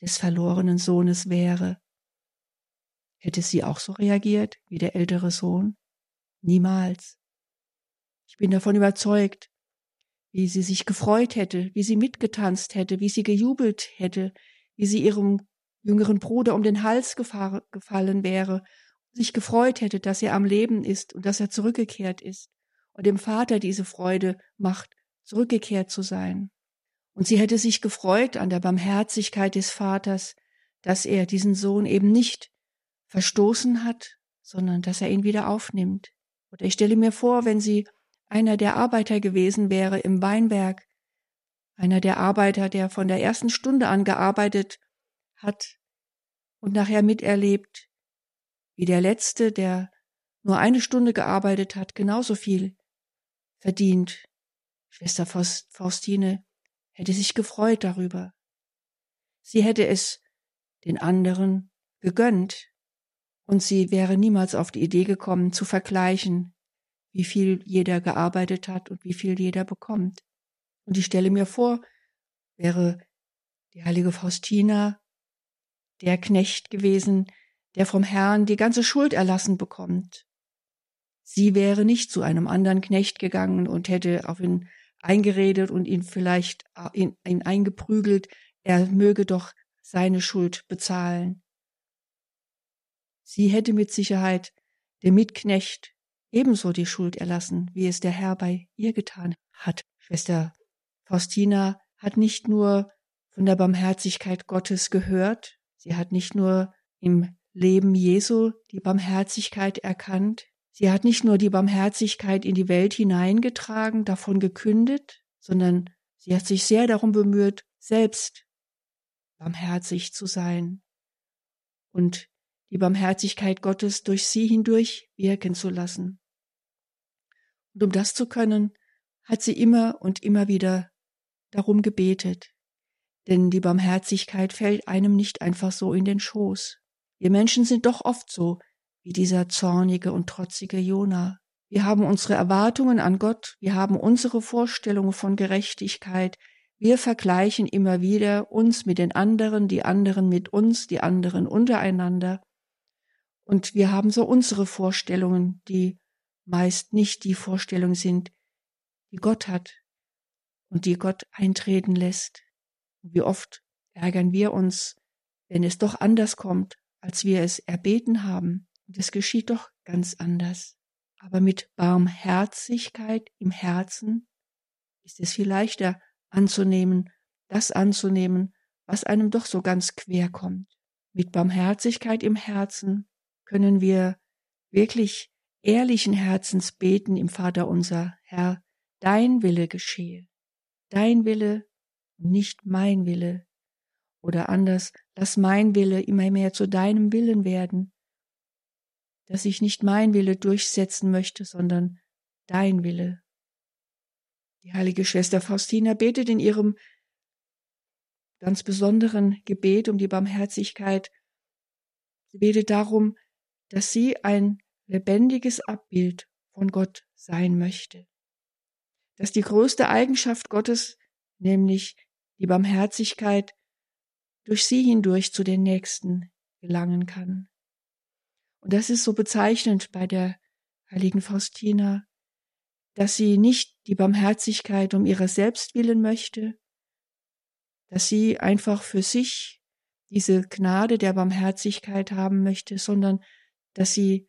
des 0.01 0.17
verlorenen 0.17 0.77
Sohnes 0.77 1.29
wäre. 1.29 1.77
Hätte 3.17 3.41
sie 3.41 3.63
auch 3.63 3.79
so 3.79 3.93
reagiert 3.93 4.57
wie 4.67 4.77
der 4.77 4.95
ältere 4.95 5.31
Sohn? 5.31 5.75
Niemals. 6.41 7.17
Ich 8.27 8.37
bin 8.37 8.51
davon 8.51 8.75
überzeugt, 8.75 9.49
wie 10.31 10.47
sie 10.47 10.61
sich 10.61 10.85
gefreut 10.85 11.35
hätte, 11.35 11.71
wie 11.73 11.83
sie 11.83 11.95
mitgetanzt 11.95 12.75
hätte, 12.75 12.99
wie 12.99 13.09
sie 13.09 13.23
gejubelt 13.23 13.89
hätte, 13.95 14.33
wie 14.75 14.85
sie 14.85 15.03
ihrem 15.03 15.46
jüngeren 15.87 16.19
Bruder 16.19 16.53
um 16.53 16.63
den 16.63 16.83
Hals 16.83 17.15
gefallen 17.15 18.23
wäre, 18.23 18.63
sich 19.13 19.33
gefreut 19.33 19.81
hätte, 19.81 19.99
dass 19.99 20.21
er 20.21 20.33
am 20.33 20.45
Leben 20.45 20.83
ist 20.83 21.13
und 21.13 21.25
dass 21.25 21.39
er 21.39 21.49
zurückgekehrt 21.49 22.21
ist 22.21 22.49
und 22.93 23.05
dem 23.05 23.17
Vater 23.17 23.59
diese 23.59 23.85
Freude 23.85 24.37
macht, 24.57 24.89
zurückgekehrt 25.23 25.89
zu 25.89 26.01
sein. 26.01 26.51
Und 27.13 27.25
sie 27.25 27.39
hätte 27.39 27.57
sich 27.57 27.81
gefreut 27.81 28.37
an 28.37 28.49
der 28.49 28.59
Barmherzigkeit 28.59 29.55
des 29.55 29.71
Vaters, 29.71 30.35
dass 30.81 31.05
er 31.05 31.25
diesen 31.25 31.55
Sohn 31.55 31.85
eben 31.85 32.11
nicht 32.11 32.51
verstoßen 33.07 33.83
hat, 33.83 34.17
sondern 34.41 34.81
dass 34.81 35.01
er 35.01 35.09
ihn 35.09 35.23
wieder 35.23 35.47
aufnimmt. 35.47 36.09
Oder 36.51 36.65
ich 36.65 36.73
stelle 36.73 36.95
mir 36.95 37.11
vor, 37.11 37.45
wenn 37.45 37.59
sie 37.59 37.87
einer 38.27 38.57
der 38.57 38.75
Arbeiter 38.75 39.19
gewesen 39.19 39.69
wäre 39.69 39.99
im 39.99 40.21
Weinberg, 40.21 40.83
einer 41.75 42.01
der 42.01 42.17
Arbeiter, 42.17 42.69
der 42.69 42.89
von 42.89 43.07
der 43.07 43.21
ersten 43.21 43.49
Stunde 43.49 43.87
an 43.87 44.03
gearbeitet 44.03 44.77
hat 45.37 45.77
und 46.59 46.73
nachher 46.73 47.03
miterlebt, 47.03 47.89
wie 48.75 48.85
der 48.85 49.01
Letzte, 49.01 49.51
der 49.51 49.91
nur 50.43 50.57
eine 50.57 50.81
Stunde 50.81 51.13
gearbeitet 51.13 51.75
hat, 51.75 51.95
genauso 51.95 52.35
viel 52.35 52.75
verdient. 53.59 54.23
Schwester 54.89 55.25
Faustine 55.25 56.45
hätte 56.91 57.13
sich 57.13 57.33
gefreut 57.33 57.83
darüber. 57.83 58.33
Sie 59.41 59.63
hätte 59.63 59.87
es 59.87 60.21
den 60.85 60.97
anderen 60.97 61.71
gegönnt, 61.99 62.71
und 63.45 63.63
sie 63.63 63.91
wäre 63.91 64.17
niemals 64.17 64.55
auf 64.55 64.71
die 64.71 64.83
Idee 64.83 65.05
gekommen, 65.05 65.53
zu 65.53 65.63
vergleichen, 65.63 66.53
wie 67.13 67.23
viel 67.23 67.63
jeder 67.65 68.01
gearbeitet 68.01 68.67
hat 68.67 68.91
und 68.91 69.03
wie 69.05 69.13
viel 69.13 69.39
jeder 69.39 69.63
bekommt. 69.63 70.23
Und 70.85 70.97
ich 70.97 71.05
stelle 71.05 71.31
mir 71.31 71.45
vor, 71.45 71.81
wäre 72.57 72.99
die 73.73 73.85
heilige 73.85 74.11
Faustina 74.11 74.99
der 76.01 76.17
Knecht 76.17 76.69
gewesen, 76.69 77.27
der 77.75 77.85
vom 77.85 78.03
Herrn 78.03 78.45
die 78.45 78.55
ganze 78.55 78.83
Schuld 78.83 79.13
erlassen 79.13 79.57
bekommt. 79.57 80.25
Sie 81.23 81.55
wäre 81.55 81.85
nicht 81.85 82.11
zu 82.11 82.21
einem 82.21 82.47
anderen 82.47 82.81
Knecht 82.81 83.19
gegangen 83.19 83.67
und 83.67 83.89
hätte 83.89 84.29
auf 84.29 84.39
ihn 84.39 84.69
eingeredet 84.99 85.71
und 85.71 85.85
ihn 85.85 86.03
vielleicht 86.03 86.63
ihn, 86.93 87.15
ihn 87.25 87.41
eingeprügelt, 87.41 88.27
er 88.63 88.87
möge 88.87 89.25
doch 89.25 89.53
seine 89.81 90.21
Schuld 90.21 90.65
bezahlen. 90.67 91.43
Sie 93.23 93.49
hätte 93.49 93.73
mit 93.73 93.91
Sicherheit 93.91 94.53
dem 95.03 95.15
Mitknecht 95.15 95.93
ebenso 96.31 96.71
die 96.71 96.85
Schuld 96.85 97.17
erlassen, 97.17 97.69
wie 97.73 97.87
es 97.87 97.99
der 97.99 98.11
Herr 98.11 98.35
bei 98.35 98.67
ihr 98.75 98.93
getan 98.93 99.35
hat. 99.51 99.83
Schwester 99.97 100.53
Faustina 101.05 101.79
hat 101.97 102.17
nicht 102.17 102.47
nur 102.47 102.91
von 103.29 103.45
der 103.45 103.55
Barmherzigkeit 103.55 104.47
Gottes 104.47 104.89
gehört, 104.89 105.56
sie 105.87 105.95
hat 105.95 106.11
nicht 106.11 106.35
nur 106.35 106.73
im 106.99 107.33
Leben 107.53 107.95
Jesu 107.95 108.51
die 108.71 108.81
Barmherzigkeit 108.81 109.77
erkannt, 109.77 110.45
sie 110.71 110.91
hat 110.91 111.05
nicht 111.05 111.23
nur 111.23 111.37
die 111.37 111.49
Barmherzigkeit 111.49 112.43
in 112.43 112.55
die 112.55 112.67
Welt 112.67 112.93
hineingetragen, 112.93 114.03
davon 114.03 114.41
gekündet, 114.41 115.23
sondern 115.39 115.89
sie 116.17 116.35
hat 116.35 116.45
sich 116.45 116.65
sehr 116.65 116.87
darum 116.87 117.13
bemüht, 117.13 117.65
selbst 117.79 118.45
barmherzig 119.37 120.13
zu 120.13 120.25
sein 120.25 120.83
und 121.91 122.27
die 122.69 122.77
Barmherzigkeit 122.77 123.61
Gottes 123.61 124.03
durch 124.03 124.27
sie 124.27 124.45
hindurch 124.45 125.09
wirken 125.15 125.55
zu 125.55 125.69
lassen. 125.69 126.19
Und 127.73 127.83
um 127.83 127.91
das 127.93 128.13
zu 128.13 128.27
können, 128.27 128.73
hat 129.23 129.41
sie 129.41 129.53
immer 129.53 130.01
und 130.01 130.21
immer 130.21 130.49
wieder 130.49 130.91
darum 131.51 131.81
gebetet. 131.81 132.53
Denn 133.27 133.49
die 133.49 133.59
Barmherzigkeit 133.59 134.53
fällt 134.53 134.87
einem 134.87 135.15
nicht 135.15 135.41
einfach 135.41 135.71
so 135.71 135.93
in 135.93 136.05
den 136.05 136.19
Schoß. 136.19 136.77
Wir 137.19 137.29
Menschen 137.29 137.65
sind 137.65 137.85
doch 137.85 138.05
oft 138.05 138.31
so, 138.31 138.59
wie 139.03 139.11
dieser 139.13 139.49
zornige 139.49 140.11
und 140.13 140.27
trotzige 140.27 140.77
Jona. 140.77 141.39
Wir 141.69 141.83
haben 141.83 142.03
unsere 142.05 142.35
Erwartungen 142.35 142.99
an 142.99 143.19
Gott, 143.19 143.55
wir 143.59 143.75
haben 143.75 143.97
unsere 143.97 144.41
Vorstellungen 144.41 145.11
von 145.11 145.35
Gerechtigkeit, 145.35 146.37
wir 146.79 146.97
vergleichen 146.97 147.67
immer 147.67 148.01
wieder 148.01 148.51
uns 148.51 148.85
mit 148.85 148.99
den 148.99 149.11
anderen, 149.11 149.67
die 149.67 149.83
anderen 149.83 150.29
mit 150.29 150.49
uns, 150.49 150.87
die 150.87 151.01
anderen 151.01 151.47
untereinander. 151.47 152.41
Und 153.43 153.73
wir 153.73 153.91
haben 153.91 154.11
so 154.11 154.25
unsere 154.25 154.65
Vorstellungen, 154.65 155.61
die 155.67 155.97
meist 156.45 156.93
nicht 156.93 157.23
die 157.23 157.33
Vorstellungen 157.33 157.95
sind, 157.95 158.31
die 159.11 159.17
Gott 159.17 159.47
hat 159.47 159.73
und 160.69 160.85
die 160.85 160.97
Gott 160.97 161.23
eintreten 161.31 161.95
lässt. 161.95 162.43
Wie 163.11 163.21
oft 163.21 163.63
ärgern 163.93 164.31
wir 164.31 164.53
uns, 164.53 164.95
wenn 165.49 165.63
es 165.63 165.77
doch 165.77 165.99
anders 165.99 166.35
kommt, 166.35 166.77
als 167.01 167.23
wir 167.23 167.41
es 167.41 167.59
erbeten 167.59 168.23
haben. 168.23 168.67
Und 168.87 168.97
es 168.97 169.11
geschieht 169.11 169.49
doch 169.49 169.69
ganz 169.83 170.15
anders. 170.15 170.77
Aber 171.19 171.41
mit 171.41 171.69
Barmherzigkeit 171.75 173.29
im 173.39 173.51
Herzen 173.51 174.27
ist 175.03 175.19
es 175.19 175.33
viel 175.33 175.47
leichter 175.47 175.99
anzunehmen, 176.29 177.09
das 177.47 177.71
anzunehmen, 177.71 178.53
was 178.85 179.03
einem 179.03 179.31
doch 179.31 179.45
so 179.45 179.61
ganz 179.61 179.95
quer 179.95 180.29
kommt. 180.29 180.67
Mit 181.13 181.31
Barmherzigkeit 181.31 182.23
im 182.23 182.35
Herzen 182.35 183.09
können 183.45 183.81
wir 183.81 184.19
wirklich 184.71 185.31
ehrlichen 185.61 186.13
Herzens 186.13 186.71
beten 186.71 187.17
im 187.17 187.29
Vater 187.29 187.67
unser, 187.67 188.17
Herr, 188.23 188.61
dein 188.99 189.41
Wille 189.41 189.67
geschehe, 189.67 190.27
dein 190.89 191.25
Wille 191.25 191.66
und 192.17 192.31
nicht 192.31 192.65
mein 192.65 193.05
Wille. 193.05 193.45
Oder 194.21 194.49
anders, 194.49 194.91
lass 195.15 195.37
mein 195.37 195.75
Wille 195.75 196.01
immer 196.01 196.29
mehr 196.31 196.53
zu 196.53 196.67
deinem 196.67 197.13
Willen 197.13 197.45
werden, 197.45 197.93
dass 199.27 199.45
ich 199.45 199.61
nicht 199.61 199.83
mein 199.83 200.13
Wille 200.13 200.35
durchsetzen 200.35 201.11
möchte, 201.11 201.45
sondern 201.45 201.99
dein 202.47 202.83
Wille. 202.83 203.21
Die 204.63 204.73
heilige 204.73 205.05
Schwester 205.05 205.39
Faustina 205.39 205.93
betet 205.93 206.29
in 206.29 206.39
ihrem 206.39 206.75
ganz 208.39 208.63
besonderen 208.63 209.41
Gebet 209.45 209.89
um 209.89 209.97
die 209.97 210.07
Barmherzigkeit. 210.07 211.09
Sie 212.27 212.37
betet 212.37 212.69
darum, 212.69 213.15
dass 213.69 213.91
sie 213.91 214.23
ein 214.23 214.59
lebendiges 214.87 215.59
Abbild 215.61 216.27
von 216.53 216.69
Gott 216.69 217.05
sein 217.15 217.57
möchte. 217.57 218.07
Dass 219.15 219.31
die 219.31 219.41
größte 219.41 219.89
Eigenschaft 219.89 220.49
Gottes, 220.49 220.97
nämlich 221.39 221.95
die 222.39 222.47
Barmherzigkeit, 222.47 223.53
durch 224.45 224.65
sie 224.65 224.83
hindurch 224.83 225.33
zu 225.33 225.43
den 225.43 225.63
Nächsten 225.63 226.31
gelangen 226.61 227.05
kann. 227.05 227.49
Und 228.61 228.73
das 228.73 228.89
ist 228.89 229.03
so 229.03 229.13
bezeichnend 229.13 229.91
bei 229.91 230.07
der 230.07 230.39
heiligen 230.89 231.21
Faustina, 231.21 232.05
dass 232.95 233.15
sie 233.15 233.37
nicht 233.37 233.75
die 233.87 233.95
Barmherzigkeit 233.95 234.93
um 234.93 235.05
ihrer 235.05 235.27
selbst 235.27 235.75
willen 235.75 236.01
möchte, 236.01 236.57
dass 237.89 238.07
sie 238.07 238.39
einfach 238.39 238.81
für 238.81 239.03
sich 239.03 239.61
diese 240.09 240.41
Gnade 240.41 240.97
der 240.97 241.13
Barmherzigkeit 241.13 242.11
haben 242.11 242.43
möchte, 242.43 242.77
sondern 242.77 243.19
dass 243.73 243.93
sie 243.93 244.27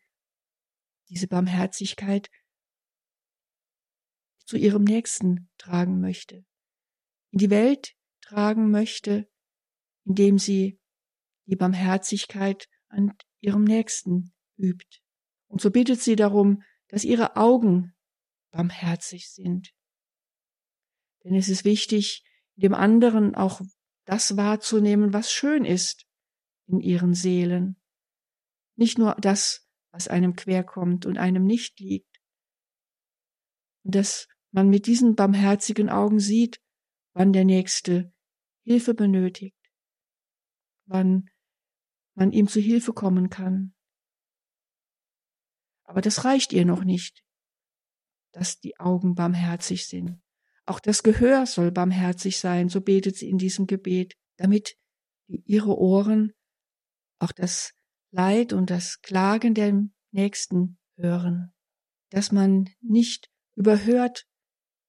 diese 1.08 1.28
Barmherzigkeit 1.28 2.30
zu 4.44 4.56
ihrem 4.56 4.84
Nächsten 4.84 5.50
tragen 5.58 6.00
möchte, 6.00 6.44
in 7.30 7.38
die 7.38 7.50
Welt 7.50 7.94
tragen 8.28 8.70
möchte, 8.70 9.28
indem 10.04 10.38
sie 10.38 10.78
die 11.46 11.56
Barmherzigkeit 11.56 12.68
an 12.88 13.16
ihrem 13.40 13.64
Nächsten 13.64 14.32
übt. 14.56 15.00
Und 15.48 15.60
so 15.60 15.70
bittet 15.70 16.00
sie 16.00 16.16
darum, 16.16 16.62
dass 16.88 17.04
ihre 17.04 17.36
Augen 17.36 17.94
barmherzig 18.50 19.30
sind. 19.30 19.72
Denn 21.24 21.34
es 21.34 21.48
ist 21.48 21.64
wichtig, 21.64 22.24
dem 22.56 22.74
anderen 22.74 23.34
auch 23.34 23.60
das 24.04 24.36
wahrzunehmen, 24.36 25.12
was 25.12 25.32
schön 25.32 25.64
ist 25.64 26.06
in 26.66 26.80
ihren 26.80 27.14
Seelen. 27.14 27.80
Nicht 28.76 28.98
nur 28.98 29.14
das, 29.20 29.68
was 29.90 30.08
einem 30.08 30.36
querkommt 30.36 31.06
und 31.06 31.18
einem 31.18 31.44
nicht 31.44 31.80
liegt. 31.80 32.20
Und 33.84 33.94
dass 33.94 34.28
man 34.50 34.68
mit 34.68 34.86
diesen 34.86 35.14
barmherzigen 35.14 35.88
Augen 35.88 36.20
sieht, 36.20 36.60
wann 37.12 37.32
der 37.32 37.44
Nächste 37.44 38.12
Hilfe 38.68 38.92
benötigt, 38.92 39.56
wann 40.84 41.30
man 42.14 42.32
ihm 42.32 42.48
zu 42.48 42.60
Hilfe 42.60 42.92
kommen 42.92 43.30
kann. 43.30 43.74
Aber 45.84 46.02
das 46.02 46.26
reicht 46.26 46.52
ihr 46.52 46.66
noch 46.66 46.84
nicht, 46.84 47.24
dass 48.32 48.60
die 48.60 48.78
Augen 48.78 49.14
barmherzig 49.14 49.86
sind. 49.86 50.20
Auch 50.66 50.80
das 50.80 51.02
Gehör 51.02 51.46
soll 51.46 51.72
barmherzig 51.72 52.38
sein, 52.38 52.68
so 52.68 52.82
betet 52.82 53.16
sie 53.16 53.30
in 53.30 53.38
diesem 53.38 53.66
Gebet, 53.66 54.18
damit 54.36 54.76
ihre 55.28 55.78
Ohren 55.78 56.34
auch 57.20 57.32
das 57.32 57.72
Leid 58.10 58.52
und 58.52 58.68
das 58.68 59.00
Klagen 59.00 59.54
der 59.54 59.82
Nächsten 60.10 60.76
hören, 60.96 61.54
dass 62.10 62.32
man 62.32 62.68
nicht 62.82 63.30
überhört, 63.54 64.26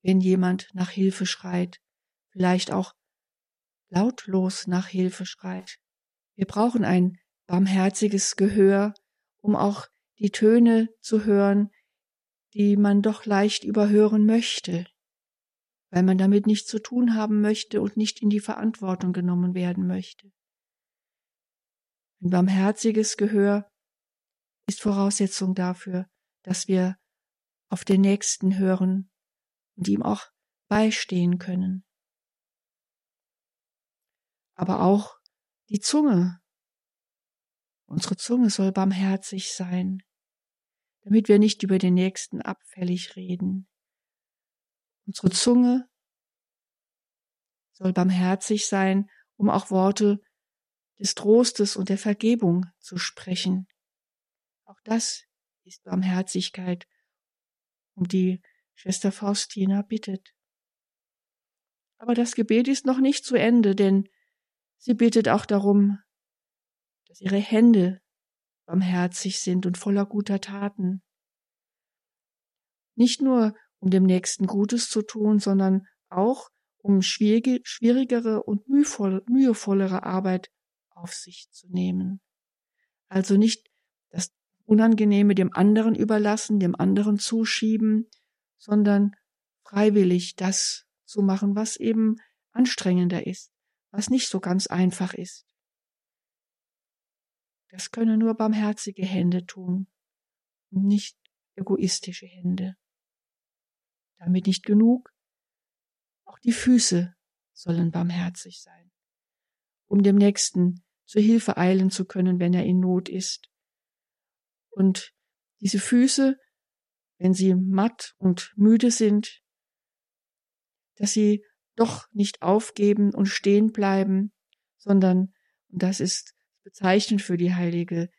wenn 0.02 0.20
jemand 0.20 0.68
nach 0.74 0.90
Hilfe 0.90 1.26
schreit, 1.26 1.80
vielleicht 2.34 2.74
auch 2.74 2.99
lautlos 3.90 4.68
nach 4.68 4.88
Hilfe 4.88 5.26
schreit. 5.26 5.78
Wir 6.36 6.46
brauchen 6.46 6.86
ein 6.86 7.18
barmherziges 7.48 8.36
Gehör, 8.36 8.94
um 9.42 9.56
auch 9.56 9.88
die 10.20 10.32
Töne 10.32 10.90
zu 11.02 11.26
hören, 11.26 11.72
die 12.54 12.78
man 12.78 13.02
doch 13.02 13.26
leicht 13.26 13.64
überhören 13.64 14.26
möchte, 14.26 14.86
weil 15.92 16.04
man 16.04 16.18
damit 16.18 16.48
nichts 16.48 16.68
zu 16.68 16.80
tun 16.80 17.16
haben 17.16 17.42
möchte 17.42 17.82
und 17.82 17.98
nicht 17.98 18.22
in 18.22 18.30
die 18.30 18.40
Verantwortung 18.40 19.14
genommen 19.14 19.54
werden 19.54 19.88
möchte. 19.88 20.32
Ein 22.22 22.32
barmherziges 22.32 23.18
Gehör 23.18 23.72
ist 24.68 24.82
Voraussetzung 24.82 25.56
dafür, 25.56 26.08
dass 26.44 26.68
wir 26.68 26.98
auf 27.70 27.86
den 27.86 28.02
Nächsten 28.02 28.58
hören 28.58 29.10
und 29.76 29.88
ihm 29.88 30.04
auch 30.04 30.26
beistehen 30.68 31.40
können. 31.40 31.86
Aber 34.60 34.82
auch 34.82 35.18
die 35.70 35.80
Zunge. 35.80 36.42
Unsere 37.86 38.18
Zunge 38.18 38.50
soll 38.50 38.74
barmherzig 38.74 39.54
sein, 39.54 40.04
damit 41.00 41.30
wir 41.30 41.40
nicht 41.40 41.64
über 41.64 41.78
den 41.78 41.94
Nächsten 41.94 42.42
abfällig 42.42 43.16
reden. 43.16 43.70
Unsere 45.06 45.30
Zunge 45.30 45.88
soll 47.72 47.94
barmherzig 47.94 48.68
sein, 48.68 49.10
um 49.38 49.50
auch 49.50 49.72
Worte 49.72 50.20
des 51.00 51.16
Trostes 51.16 51.78
und 51.78 51.88
der 51.88 51.98
Vergebung 51.98 52.66
zu 52.80 52.98
sprechen. 52.98 53.66
Auch 54.66 54.82
das 54.84 55.24
ist 55.64 55.86
Barmherzigkeit, 55.86 56.86
um 57.96 58.10
die 58.10 58.42
Schwester 58.76 59.14
Faustina 59.14 59.84
bittet. 59.84 60.36
Aber 61.98 62.14
das 62.14 62.36
Gebet 62.36 62.68
ist 62.68 62.86
noch 62.86 63.00
nicht 63.00 63.24
zu 63.24 63.38
Ende, 63.38 63.74
denn 63.74 64.10
sie 64.80 64.96
bittet 64.96 65.30
auch 65.30 65.46
darum, 65.46 66.00
dass 67.08 67.22
ihre 67.22 67.38
Hände 67.38 68.02
barmherzig 68.66 69.40
sind 69.40 69.66
und 69.66 69.78
voller 69.78 70.06
guter 70.06 70.42
Taten. 70.42 71.02
Nicht 72.96 73.22
nur 73.22 73.56
um 73.80 73.90
dem 73.90 74.04
Nächsten 74.04 74.48
Gutes 74.48 74.90
zu 74.90 75.02
tun, 75.02 75.40
sondern 75.40 75.88
auch 76.10 76.50
um 76.82 77.02
schwierigere 77.02 78.44
und 78.44 78.68
mühevollere 78.68 80.04
Arbeit 80.04 80.50
auf 80.92 81.14
sich 81.14 81.50
zu 81.52 81.68
nehmen. 81.70 82.22
Also 83.08 83.38
nicht 83.38 83.70
das 84.12 84.32
Unangenehme 84.66 85.36
dem 85.36 85.54
anderen 85.54 85.96
überlassen, 85.96 86.60
dem 86.60 86.76
anderen 86.76 87.20
zuschieben, 87.20 88.10
sondern 88.58 89.16
freiwillig 89.64 90.36
das 90.36 90.86
zu 91.06 91.22
machen, 91.22 91.56
was 91.56 91.76
eben 91.76 92.18
anstrengender 92.52 93.26
ist, 93.26 93.52
was 93.92 94.10
nicht 94.10 94.28
so 94.30 94.40
ganz 94.40 94.68
einfach 94.68 95.14
ist. 95.14 95.46
Das 97.70 97.92
können 97.92 98.20
nur 98.20 98.36
barmherzige 98.36 99.06
Hände 99.06 99.46
tun 99.46 99.88
nicht 100.72 101.18
egoistische 101.56 102.26
Hände. 102.26 102.76
Damit 104.18 104.48
nicht 104.48 104.66
genug, 104.66 105.14
auch 106.26 106.40
die 106.40 106.52
Füße 106.52 107.16
sollen 107.54 107.92
barmherzig 107.92 108.62
sein, 108.62 108.92
um 109.88 110.04
dem 110.04 110.16
Nächsten 110.16 110.84
zur 111.06 111.22
Hilfe 111.22 111.58
eilen 111.58 111.90
zu 111.90 112.06
können, 112.06 112.40
wenn 112.40 112.54
er 112.54 112.66
in 112.66 112.80
Not 112.80 113.10
ist. 113.10 113.50
Und 114.70 115.14
diese 115.62 115.80
Füße, 115.80 116.38
wenn 117.18 117.34
sie 117.34 117.56
matt 117.56 118.16
und 118.18 118.54
müde 118.56 118.92
sind, 118.92 119.42
dass 120.96 121.14
sie 121.14 121.44
doch 121.80 122.08
nicht 122.12 122.42
aufgeben 122.42 123.14
und 123.14 123.28
stehen 123.28 123.72
bleiben, 123.72 124.34
sondern, 124.78 125.34
und 125.70 125.84
das 125.84 126.00
ist 126.00 126.36
bezeichnend 126.64 127.22
für 127.22 127.38
die 127.38 127.54
heilige 127.54 128.10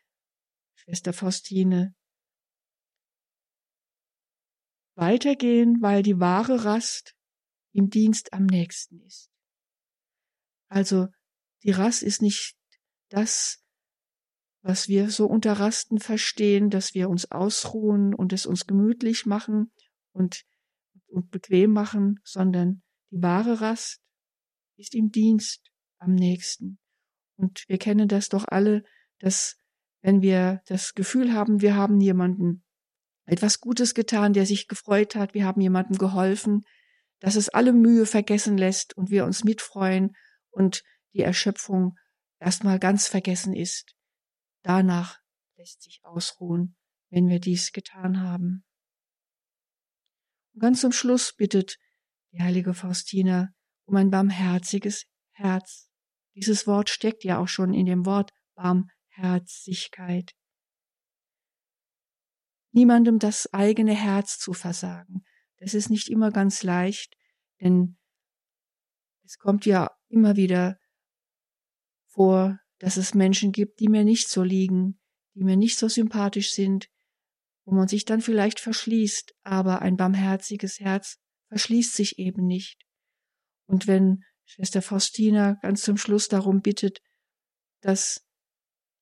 Schwester 0.73 1.13
Faustine, 1.13 1.95
weitergehen, 4.95 5.81
weil 5.81 6.03
die 6.03 6.19
wahre 6.19 6.65
Rast 6.65 7.15
im 7.71 7.89
Dienst 7.89 8.33
am 8.33 8.45
nächsten 8.45 8.99
ist. 9.01 9.29
Also 10.67 11.07
die 11.63 11.71
Rast 11.71 12.03
ist 12.03 12.21
nicht 12.21 12.55
das, 13.09 13.63
was 14.63 14.87
wir 14.87 15.09
so 15.09 15.25
unter 15.25 15.53
Rasten 15.53 15.99
verstehen, 15.99 16.69
dass 16.69 16.93
wir 16.93 17.09
uns 17.09 17.31
ausruhen 17.31 18.13
und 18.13 18.31
es 18.33 18.45
uns 18.45 18.67
gemütlich 18.67 19.25
machen 19.25 19.71
und, 20.11 20.43
und 21.07 21.31
bequem 21.31 21.71
machen, 21.71 22.19
sondern 22.23 22.83
die 23.11 23.21
wahre 23.21 23.61
Rast 23.61 24.01
ist 24.77 24.95
im 24.95 25.11
Dienst 25.11 25.71
am 25.99 26.15
nächsten. 26.15 26.79
Und 27.35 27.65
wir 27.67 27.77
kennen 27.77 28.07
das 28.07 28.29
doch 28.29 28.45
alle, 28.47 28.83
dass 29.19 29.57
wenn 30.01 30.21
wir 30.21 30.61
das 30.65 30.93
Gefühl 30.93 31.33
haben, 31.33 31.61
wir 31.61 31.75
haben 31.75 32.01
jemanden 32.01 32.63
etwas 33.25 33.59
Gutes 33.59 33.93
getan, 33.93 34.33
der 34.33 34.45
sich 34.45 34.67
gefreut 34.67 35.15
hat, 35.15 35.33
wir 35.33 35.45
haben 35.45 35.61
jemandem 35.61 35.97
geholfen, 35.97 36.65
dass 37.19 37.35
es 37.35 37.49
alle 37.49 37.71
Mühe 37.71 38.05
vergessen 38.05 38.57
lässt 38.57 38.97
und 38.97 39.11
wir 39.11 39.25
uns 39.25 39.43
mitfreuen 39.43 40.15
und 40.49 40.83
die 41.13 41.21
Erschöpfung 41.21 41.97
erstmal 42.39 42.79
ganz 42.79 43.07
vergessen 43.07 43.53
ist. 43.53 43.95
Danach 44.63 45.19
lässt 45.55 45.83
sich 45.83 45.99
ausruhen, 46.03 46.75
wenn 47.09 47.27
wir 47.27 47.39
dies 47.39 47.71
getan 47.71 48.21
haben. 48.21 48.65
Und 50.53 50.61
ganz 50.61 50.81
zum 50.81 50.91
Schluss 50.91 51.33
bittet 51.35 51.77
die 52.31 52.41
heilige 52.41 52.73
Faustina 52.73 53.49
um 53.85 53.95
ein 53.95 54.09
barmherziges 54.09 55.05
Herz. 55.31 55.89
Dieses 56.35 56.65
Wort 56.67 56.89
steckt 56.89 57.23
ja 57.23 57.39
auch 57.39 57.47
schon 57.47 57.73
in 57.73 57.85
dem 57.85 58.05
Wort 58.05 58.31
Barmherzigkeit. 58.55 60.31
Niemandem 62.73 63.19
das 63.19 63.51
eigene 63.53 63.93
Herz 63.93 64.39
zu 64.39 64.53
versagen. 64.53 65.23
Das 65.57 65.73
ist 65.73 65.89
nicht 65.89 66.09
immer 66.09 66.31
ganz 66.31 66.63
leicht, 66.63 67.15
denn 67.59 67.97
es 69.25 69.37
kommt 69.37 69.65
ja 69.65 69.91
immer 70.07 70.35
wieder 70.35 70.77
vor, 72.07 72.59
dass 72.79 72.97
es 72.97 73.13
Menschen 73.13 73.51
gibt, 73.51 73.79
die 73.79 73.89
mir 73.89 74.03
nicht 74.03 74.29
so 74.29 74.41
liegen, 74.41 74.99
die 75.35 75.43
mir 75.43 75.57
nicht 75.57 75.77
so 75.77 75.87
sympathisch 75.87 76.51
sind, 76.51 76.89
wo 77.65 77.73
man 77.73 77.87
sich 77.87 78.05
dann 78.05 78.21
vielleicht 78.21 78.59
verschließt, 78.59 79.35
aber 79.43 79.81
ein 79.81 79.97
barmherziges 79.97 80.79
Herz 80.79 81.20
verschließt 81.51 81.93
sich 81.93 82.17
eben 82.17 82.47
nicht. 82.47 82.81
Und 83.67 83.85
wenn 83.85 84.23
Schwester 84.45 84.81
Faustina 84.81 85.55
ganz 85.61 85.83
zum 85.83 85.97
Schluss 85.97 86.29
darum 86.29 86.61
bittet, 86.61 87.01
dass 87.81 88.25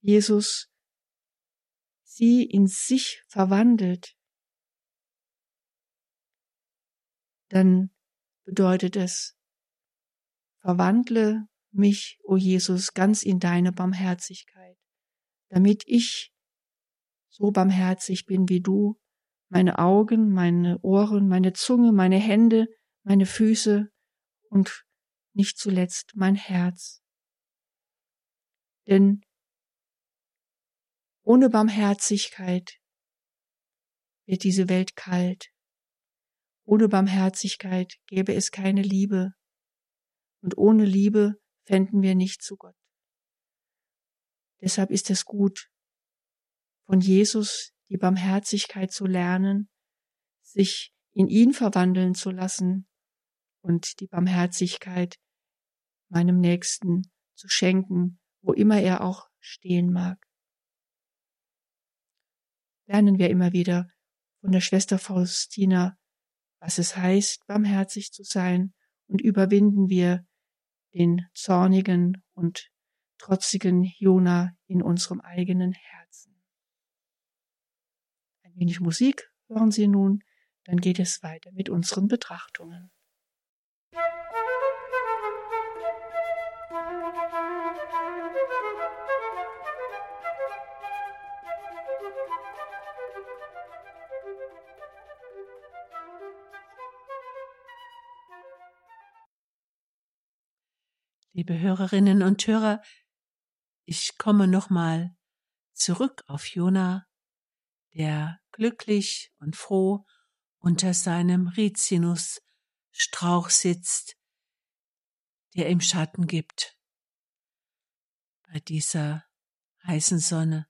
Jesus 0.02 0.68
sie 2.02 2.44
in 2.44 2.66
sich 2.66 3.22
verwandelt, 3.28 4.16
dann 7.50 7.92
bedeutet 8.46 8.96
es, 8.96 9.38
verwandle 10.62 11.48
mich, 11.72 12.18
o 12.24 12.34
oh 12.34 12.38
Jesus, 12.38 12.96
ganz 12.96 13.22
in 13.22 13.40
deine 13.40 13.72
Barmherzigkeit, 13.72 14.78
damit 15.50 15.84
ich 15.86 16.34
so 17.30 17.52
barmherzig 17.52 18.26
bin 18.26 18.50
wie 18.50 18.60
du, 18.60 19.00
meine 19.50 19.80
Augen, 19.80 20.32
meine 20.32 20.80
Ohren, 20.82 21.28
meine 21.28 21.54
Zunge, 21.54 21.92
meine 21.92 22.18
Hände, 22.18 22.68
meine 23.04 23.26
Füße 23.26 23.90
und 24.50 24.86
nicht 25.34 25.58
zuletzt 25.58 26.14
mein 26.16 26.36
Herz. 26.36 27.02
Denn 28.88 29.22
ohne 31.24 31.50
Barmherzigkeit 31.50 32.80
wird 34.26 34.44
diese 34.44 34.70
Welt 34.70 34.96
kalt. 34.96 35.50
Ohne 36.66 36.88
Barmherzigkeit 36.88 37.96
gäbe 38.08 38.34
es 38.34 38.52
keine 38.52 38.82
Liebe. 38.84 39.34
Und 40.42 40.58
ohne 40.58 40.86
Liebe 40.86 41.36
fänden 41.66 42.02
wir 42.02 42.16
nicht 42.16 42.42
zu 42.42 42.56
Gott. 42.56 42.76
Deshalb 44.62 44.92
ist 44.92 45.10
es 45.10 45.26
gut, 45.26 45.70
von 46.86 47.00
Jesus 47.00 47.72
die 47.90 47.98
Barmherzigkeit 47.98 48.92
zu 48.92 49.06
lernen, 49.06 49.70
sich 50.42 50.94
in 51.12 51.28
ihn 51.28 51.54
verwandeln 51.54 52.16
zu 52.16 52.32
lassen 52.32 52.88
und 53.62 54.00
die 54.00 54.08
Barmherzigkeit 54.08 55.18
meinem 56.10 56.40
Nächsten 56.40 57.12
zu 57.36 57.48
schenken, 57.48 58.20
wo 58.42 58.54
immer 58.54 58.80
er 58.80 59.02
auch 59.02 59.28
stehen 59.40 59.92
mag. 59.92 60.18
Lernen 62.88 63.20
wir 63.20 63.30
immer 63.30 63.54
wieder 63.54 63.90
von 64.42 64.52
der 64.52 64.62
Schwester 64.62 64.98
Faustina, 64.98 65.98
was 66.60 66.78
es 66.78 66.96
heißt, 66.96 67.46
barmherzig 67.46 68.12
zu 68.12 68.24
sein 68.24 68.74
und 69.08 69.22
überwinden 69.22 69.90
wir 69.90 70.26
den 70.94 71.28
zornigen 71.34 72.24
und 72.34 72.70
trotzigen 73.18 73.84
Jona 73.84 74.56
in 74.66 74.82
unserem 74.82 75.22
eigenen 75.22 75.74
Herzen. 75.74 75.99
Wenig 78.60 78.82
Musik 78.82 79.32
hören 79.48 79.72
Sie 79.72 79.88
nun, 79.88 80.22
dann 80.66 80.82
geht 80.82 81.00
es 81.00 81.24
weiter 81.24 81.50
mit 81.54 81.70
unseren 81.70 82.10
Betrachtungen. 82.10 82.92
Liebe 101.32 101.58
Hörerinnen 101.58 102.24
und 102.24 102.46
Hörer, 102.46 102.82
ich 103.86 104.18
komme 104.18 104.50
nochmal 104.50 105.16
zurück 105.72 106.26
auf 106.28 106.46
Jona, 106.48 107.06
der 107.94 108.39
glücklich 108.60 109.34
und 109.40 109.56
froh 109.56 110.06
unter 110.58 110.94
seinem 110.94 111.48
Rizinusstrauch 111.48 113.50
sitzt, 113.50 114.18
der 115.56 115.70
ihm 115.70 115.80
Schatten 115.80 116.28
gibt 116.28 116.78
bei 118.52 118.60
dieser 118.60 119.24
heißen 119.86 120.20
Sonne. 120.20 120.68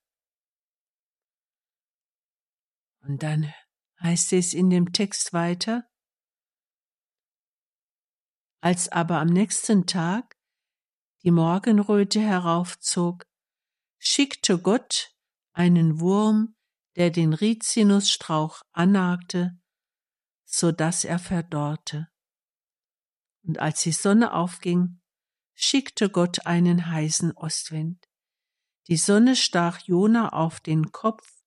Und 3.02 3.24
dann 3.24 3.52
heißt 4.02 4.34
es 4.34 4.54
in 4.54 4.70
dem 4.70 4.94
Text 4.94 5.34
weiter, 5.34 5.90
als 8.62 8.88
aber 8.90 9.20
am 9.20 9.30
nächsten 9.30 9.88
Tag 9.88 10.38
die 11.24 11.32
Morgenröte 11.32 12.20
heraufzog, 12.20 13.26
schickte 13.98 14.60
Gott 14.60 15.16
einen 15.54 16.00
Wurm, 16.00 16.56
der 17.00 17.12
den 17.12 17.32
Rizinusstrauch 17.32 18.62
annagte, 18.74 19.58
so 20.44 20.74
dass 20.74 21.06
er 21.06 21.18
verdorrte. 21.18 22.10
Und 23.42 23.58
als 23.60 23.84
die 23.84 23.94
Sonne 23.94 24.34
aufging, 24.34 25.00
schickte 25.56 26.10
Gott 26.10 26.46
einen 26.46 26.92
heißen 26.92 27.32
Ostwind. 27.38 28.06
Die 28.90 28.98
Sonne 28.98 29.38
stach 29.38 29.80
Jona 29.80 30.34
auf 30.34 30.60
den 30.60 30.92
Kopf, 30.92 31.42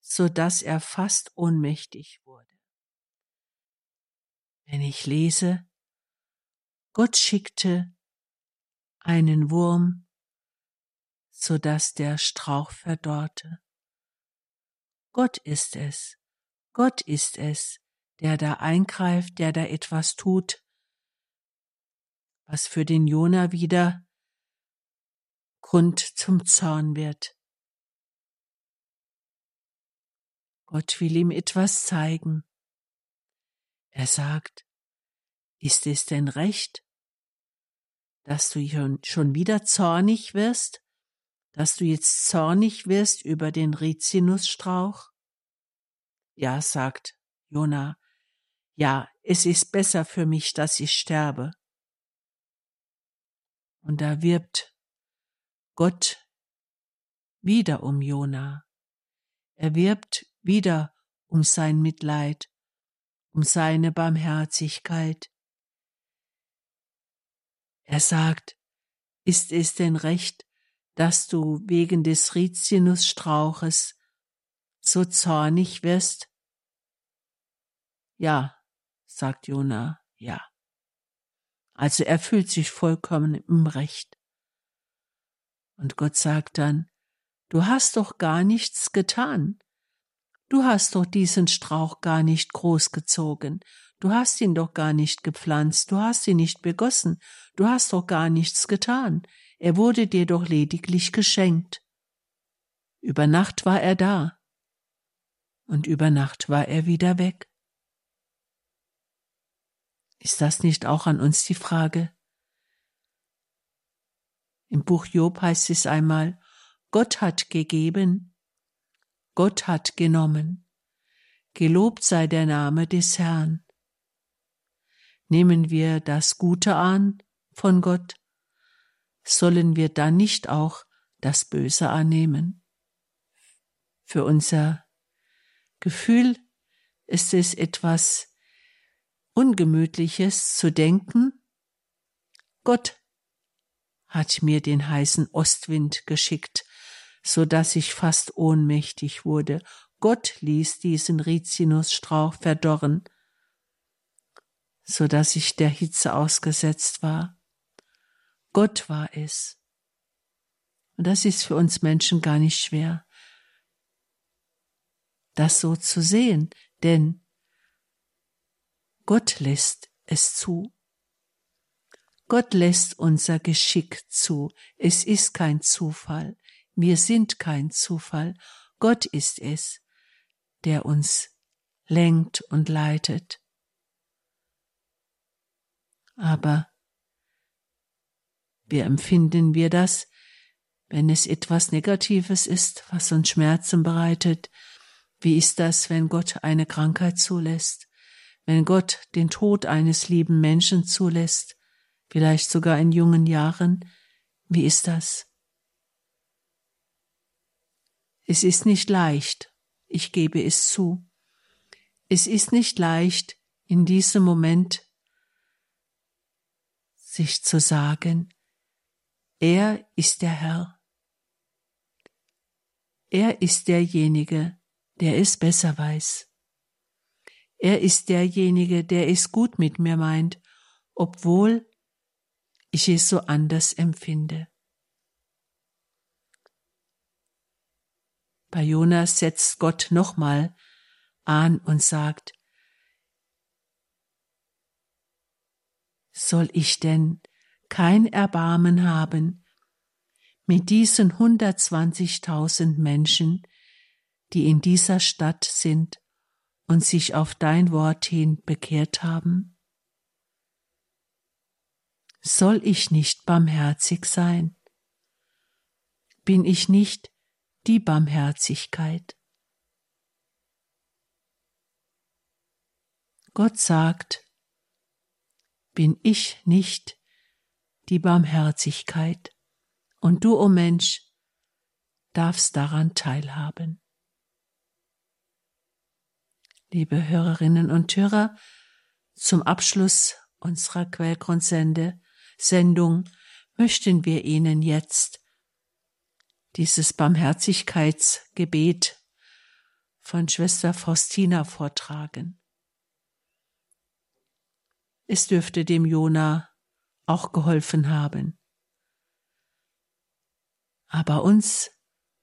so 0.00 0.28
dass 0.28 0.60
er 0.60 0.80
fast 0.80 1.30
ohnmächtig 1.36 2.20
wurde. 2.24 2.52
Wenn 4.66 4.80
ich 4.80 5.06
lese, 5.06 5.64
Gott 6.94 7.16
schickte 7.16 7.94
einen 8.98 9.52
Wurm, 9.52 10.08
so 11.30 11.58
dass 11.58 11.94
der 11.94 12.18
Strauch 12.18 12.72
verdorrte. 12.72 13.63
Gott 15.14 15.36
ist 15.38 15.76
es, 15.76 16.18
Gott 16.72 17.00
ist 17.02 17.38
es, 17.38 17.78
der 18.18 18.36
da 18.36 18.54
eingreift, 18.54 19.38
der 19.38 19.52
da 19.52 19.64
etwas 19.64 20.16
tut, 20.16 20.60
was 22.46 22.66
für 22.66 22.84
den 22.84 23.06
Jona 23.06 23.52
wieder 23.52 24.04
Grund 25.60 26.00
zum 26.00 26.44
Zorn 26.44 26.96
wird. 26.96 27.38
Gott 30.66 31.00
will 31.00 31.14
ihm 31.14 31.30
etwas 31.30 31.84
zeigen. 31.84 32.42
Er 33.90 34.08
sagt, 34.08 34.66
ist 35.58 35.86
es 35.86 36.06
denn 36.06 36.26
recht, 36.26 36.84
dass 38.24 38.50
du 38.50 38.98
schon 39.04 39.36
wieder 39.36 39.62
zornig 39.62 40.34
wirst, 40.34 40.83
dass 41.54 41.76
du 41.76 41.84
jetzt 41.84 42.26
zornig 42.26 42.86
wirst 42.86 43.24
über 43.24 43.52
den 43.52 43.74
Rizinusstrauch? 43.74 45.10
Ja, 46.34 46.60
sagt 46.60 47.16
Jona, 47.48 47.96
ja, 48.74 49.08
es 49.22 49.46
ist 49.46 49.70
besser 49.70 50.04
für 50.04 50.26
mich, 50.26 50.52
dass 50.52 50.80
ich 50.80 50.92
sterbe. 50.92 51.52
Und 53.82 54.00
da 54.00 54.20
wirbt 54.20 54.74
Gott 55.76 56.26
wieder 57.40 57.84
um 57.84 58.02
Jona. 58.02 58.64
Er 59.54 59.76
wirbt 59.76 60.26
wieder 60.42 60.92
um 61.26 61.44
sein 61.44 61.80
Mitleid, 61.80 62.50
um 63.32 63.44
seine 63.44 63.92
Barmherzigkeit. 63.92 65.30
Er 67.84 68.00
sagt, 68.00 68.56
ist 69.24 69.52
es 69.52 69.74
denn 69.74 69.94
recht, 69.94 70.44
dass 70.94 71.26
du 71.26 71.60
wegen 71.64 72.02
des 72.02 72.34
Rizinusstrauches 72.34 73.98
so 74.80 75.04
zornig 75.04 75.82
wirst? 75.82 76.28
Ja, 78.16 78.56
sagt 79.06 79.48
Jona, 79.48 80.00
ja. 80.16 80.40
Also 81.74 82.04
er 82.04 82.18
fühlt 82.18 82.48
sich 82.48 82.70
vollkommen 82.70 83.34
im 83.34 83.66
Recht. 83.66 84.16
Und 85.76 85.96
Gott 85.96 86.16
sagt 86.16 86.58
dann, 86.58 86.88
du 87.48 87.66
hast 87.66 87.96
doch 87.96 88.18
gar 88.18 88.44
nichts 88.44 88.92
getan. 88.92 89.58
Du 90.48 90.62
hast 90.62 90.94
doch 90.94 91.04
diesen 91.04 91.48
Strauch 91.48 92.00
gar 92.00 92.22
nicht 92.22 92.52
großgezogen. 92.52 93.60
Du 93.98 94.10
hast 94.10 94.40
ihn 94.40 94.54
doch 94.54 94.74
gar 94.74 94.92
nicht 94.92 95.24
gepflanzt, 95.24 95.90
du 95.90 95.96
hast 95.96 96.28
ihn 96.28 96.36
nicht 96.36 96.62
begossen, 96.62 97.20
du 97.56 97.66
hast 97.66 97.92
doch 97.92 98.06
gar 98.06 98.28
nichts 98.28 98.68
getan, 98.68 99.22
er 99.58 99.76
wurde 99.76 100.06
dir 100.06 100.26
doch 100.26 100.46
lediglich 100.46 101.12
geschenkt. 101.12 101.82
Über 103.00 103.26
Nacht 103.26 103.66
war 103.66 103.80
er 103.80 103.94
da, 103.94 104.38
und 105.66 105.86
über 105.86 106.10
Nacht 106.10 106.48
war 106.48 106.68
er 106.68 106.86
wieder 106.86 107.18
weg. 107.18 107.48
Ist 110.18 110.40
das 110.40 110.62
nicht 110.62 110.86
auch 110.86 111.06
an 111.06 111.20
uns 111.20 111.44
die 111.44 111.54
Frage? 111.54 112.14
Im 114.68 114.84
Buch 114.84 115.06
Job 115.06 115.40
heißt 115.40 115.70
es 115.70 115.86
einmal, 115.86 116.40
Gott 116.90 117.20
hat 117.20 117.50
gegeben, 117.50 118.34
Gott 119.34 119.66
hat 119.66 119.96
genommen, 119.96 120.66
gelobt 121.52 122.02
sei 122.02 122.26
der 122.26 122.46
Name 122.46 122.86
des 122.86 123.18
Herrn. 123.18 123.64
Nehmen 125.28 125.70
wir 125.70 126.00
das 126.00 126.38
Gute 126.38 126.76
an 126.76 127.22
von 127.52 127.80
Gott, 127.80 128.14
sollen 129.24 129.76
wir 129.76 129.88
dann 129.88 130.16
nicht 130.16 130.48
auch 130.48 130.84
das 131.20 131.44
Böse 131.44 131.88
annehmen? 131.90 132.62
Für 134.04 134.24
unser 134.24 134.84
Gefühl 135.80 136.36
ist 137.06 137.34
es 137.34 137.54
etwas 137.54 138.28
Ungemütliches 139.34 140.56
zu 140.56 140.70
denken, 140.70 141.44
Gott 142.62 143.00
hat 144.06 144.42
mir 144.42 144.60
den 144.60 144.88
heißen 144.88 145.28
Ostwind 145.32 146.06
geschickt, 146.06 146.64
so 147.22 147.44
dass 147.44 147.74
ich 147.74 147.94
fast 147.94 148.36
ohnmächtig 148.36 149.24
wurde. 149.24 149.60
Gott 149.98 150.36
ließ 150.40 150.78
diesen 150.78 151.20
Rizinusstrauch 151.20 152.34
verdorren, 152.34 153.04
so 154.84 155.08
dass 155.08 155.34
ich 155.34 155.56
der 155.56 155.68
Hitze 155.68 156.14
ausgesetzt 156.14 157.02
war. 157.02 157.38
Gott 158.54 158.88
war 158.88 159.14
es. 159.14 159.60
Und 160.96 161.06
das 161.06 161.26
ist 161.26 161.42
für 161.42 161.56
uns 161.56 161.82
Menschen 161.82 162.22
gar 162.22 162.38
nicht 162.38 162.58
schwer, 162.58 163.06
das 165.34 165.60
so 165.60 165.76
zu 165.76 166.00
sehen, 166.00 166.48
denn 166.82 167.26
Gott 169.04 169.40
lässt 169.40 169.90
es 170.06 170.34
zu. 170.34 170.72
Gott 172.28 172.54
lässt 172.54 172.98
unser 172.98 173.38
Geschick 173.38 174.10
zu. 174.10 174.50
Es 174.78 175.04
ist 175.04 175.34
kein 175.34 175.60
Zufall. 175.60 176.38
Wir 176.74 176.96
sind 176.96 177.38
kein 177.38 177.70
Zufall. 177.70 178.34
Gott 178.78 179.04
ist 179.04 179.38
es, 179.38 179.82
der 180.64 180.86
uns 180.86 181.36
lenkt 181.86 182.40
und 182.48 182.70
leitet 182.70 183.44
aber 186.16 186.68
wie 188.74 188.80
empfinden 188.80 189.54
wir 189.54 189.70
das, 189.70 190.08
wenn 190.88 191.08
es 191.08 191.28
etwas 191.28 191.70
Negatives 191.70 192.48
ist, 192.48 192.82
was 192.90 193.12
uns 193.12 193.28
Schmerzen 193.28 193.84
bereitet? 193.84 194.50
Wie 195.20 195.38
ist 195.38 195.60
das, 195.60 195.90
wenn 195.90 196.08
Gott 196.08 196.42
eine 196.42 196.66
Krankheit 196.66 197.16
zulässt? 197.16 197.86
Wenn 198.46 198.64
Gott 198.64 198.98
den 199.14 199.30
Tod 199.30 199.64
eines 199.64 200.08
lieben 200.08 200.40
Menschen 200.40 200.82
zulässt? 200.82 201.56
Vielleicht 202.10 202.50
sogar 202.50 202.76
in 202.80 202.90
jungen 202.90 203.26
Jahren? 203.26 203.88
Wie 204.48 204.66
ist 204.66 204.88
das? 204.88 205.28
Es 208.24 208.42
ist 208.42 208.66
nicht 208.66 208.90
leicht, 208.90 209.52
ich 209.86 210.10
gebe 210.10 210.42
es 210.42 210.66
zu. 210.66 211.08
Es 212.08 212.26
ist 212.26 212.50
nicht 212.50 212.80
leicht, 212.80 213.36
in 213.66 213.86
diesem 213.86 214.24
Moment 214.24 214.82
sich 216.96 217.44
zu 217.44 217.60
sagen, 217.60 218.33
Er 219.46 219.86
ist 219.94 220.22
der 220.22 220.30
Herr. 220.30 220.80
Er 223.10 223.42
ist 223.42 223.68
derjenige, 223.68 224.58
der 224.94 225.18
es 225.18 225.36
besser 225.36 225.76
weiß. 225.76 226.32
Er 227.58 227.82
ist 227.82 228.08
derjenige, 228.08 228.86
der 228.86 229.10
es 229.10 229.32
gut 229.32 229.58
mit 229.58 229.78
mir 229.78 229.98
meint, 229.98 230.40
obwohl 230.94 231.70
ich 232.70 232.88
es 232.88 233.10
so 233.10 233.20
anders 233.20 233.74
empfinde. 233.74 234.48
Bei 238.48 238.62
Jonas 238.62 239.18
setzt 239.18 239.58
Gott 239.58 239.88
nochmal 239.90 240.56
an 241.24 241.58
und 241.58 241.82
sagt, 241.82 242.32
soll 246.12 246.48
ich 246.54 246.80
denn 246.80 247.20
kein 247.74 248.06
Erbarmen 248.06 248.88
haben 248.88 249.44
mit 250.46 250.70
diesen 250.70 251.14
120.000 251.14 252.78
Menschen, 252.78 253.42
die 254.32 254.48
in 254.48 254.60
dieser 254.60 255.00
Stadt 255.00 255.42
sind 255.42 256.00
und 256.68 256.84
sich 256.84 257.16
auf 257.16 257.34
dein 257.34 257.72
Wort 257.72 258.04
hin 258.04 258.40
bekehrt 258.46 259.02
haben? 259.02 259.58
Soll 262.20 262.64
ich 262.64 262.92
nicht 262.92 263.26
barmherzig 263.26 264.04
sein? 264.04 264.56
Bin 266.22 266.44
ich 266.44 266.68
nicht 266.68 267.12
die 267.66 267.80
Barmherzigkeit? 267.80 269.16
Gott 273.32 273.58
sagt, 273.58 274.24
bin 275.72 275.98
ich 276.04 276.40
nicht 276.44 277.00
die 277.88 277.98
Barmherzigkeit, 277.98 279.30
und 280.00 280.24
du, 280.24 280.36
o 280.36 280.44
oh 280.44 280.48
Mensch, 280.48 281.02
darfst 282.12 282.56
daran 282.56 282.94
teilhaben. 282.94 283.80
Liebe 286.70 287.08
Hörerinnen 287.08 287.70
und 287.70 287.96
Hörer, 287.96 288.36
zum 289.14 289.42
Abschluss 289.42 290.16
unserer 290.38 290.86
Quellgrundsende 290.86 292.00
Sendung 292.36 293.04
möchten 293.56 294.04
wir 294.04 294.24
Ihnen 294.24 294.62
jetzt 294.62 295.20
dieses 296.56 296.92
Barmherzigkeitsgebet 296.92 299.00
von 300.00 300.28
Schwester 300.28 300.74
Faustina 300.74 301.44
vortragen. 301.44 302.40
Es 305.06 305.26
dürfte 305.26 305.64
dem 305.64 305.84
Jona 305.84 306.53
auch 307.06 307.32
geholfen 307.32 307.88
haben. 307.88 308.38
Aber 310.88 311.22
uns 311.22 311.70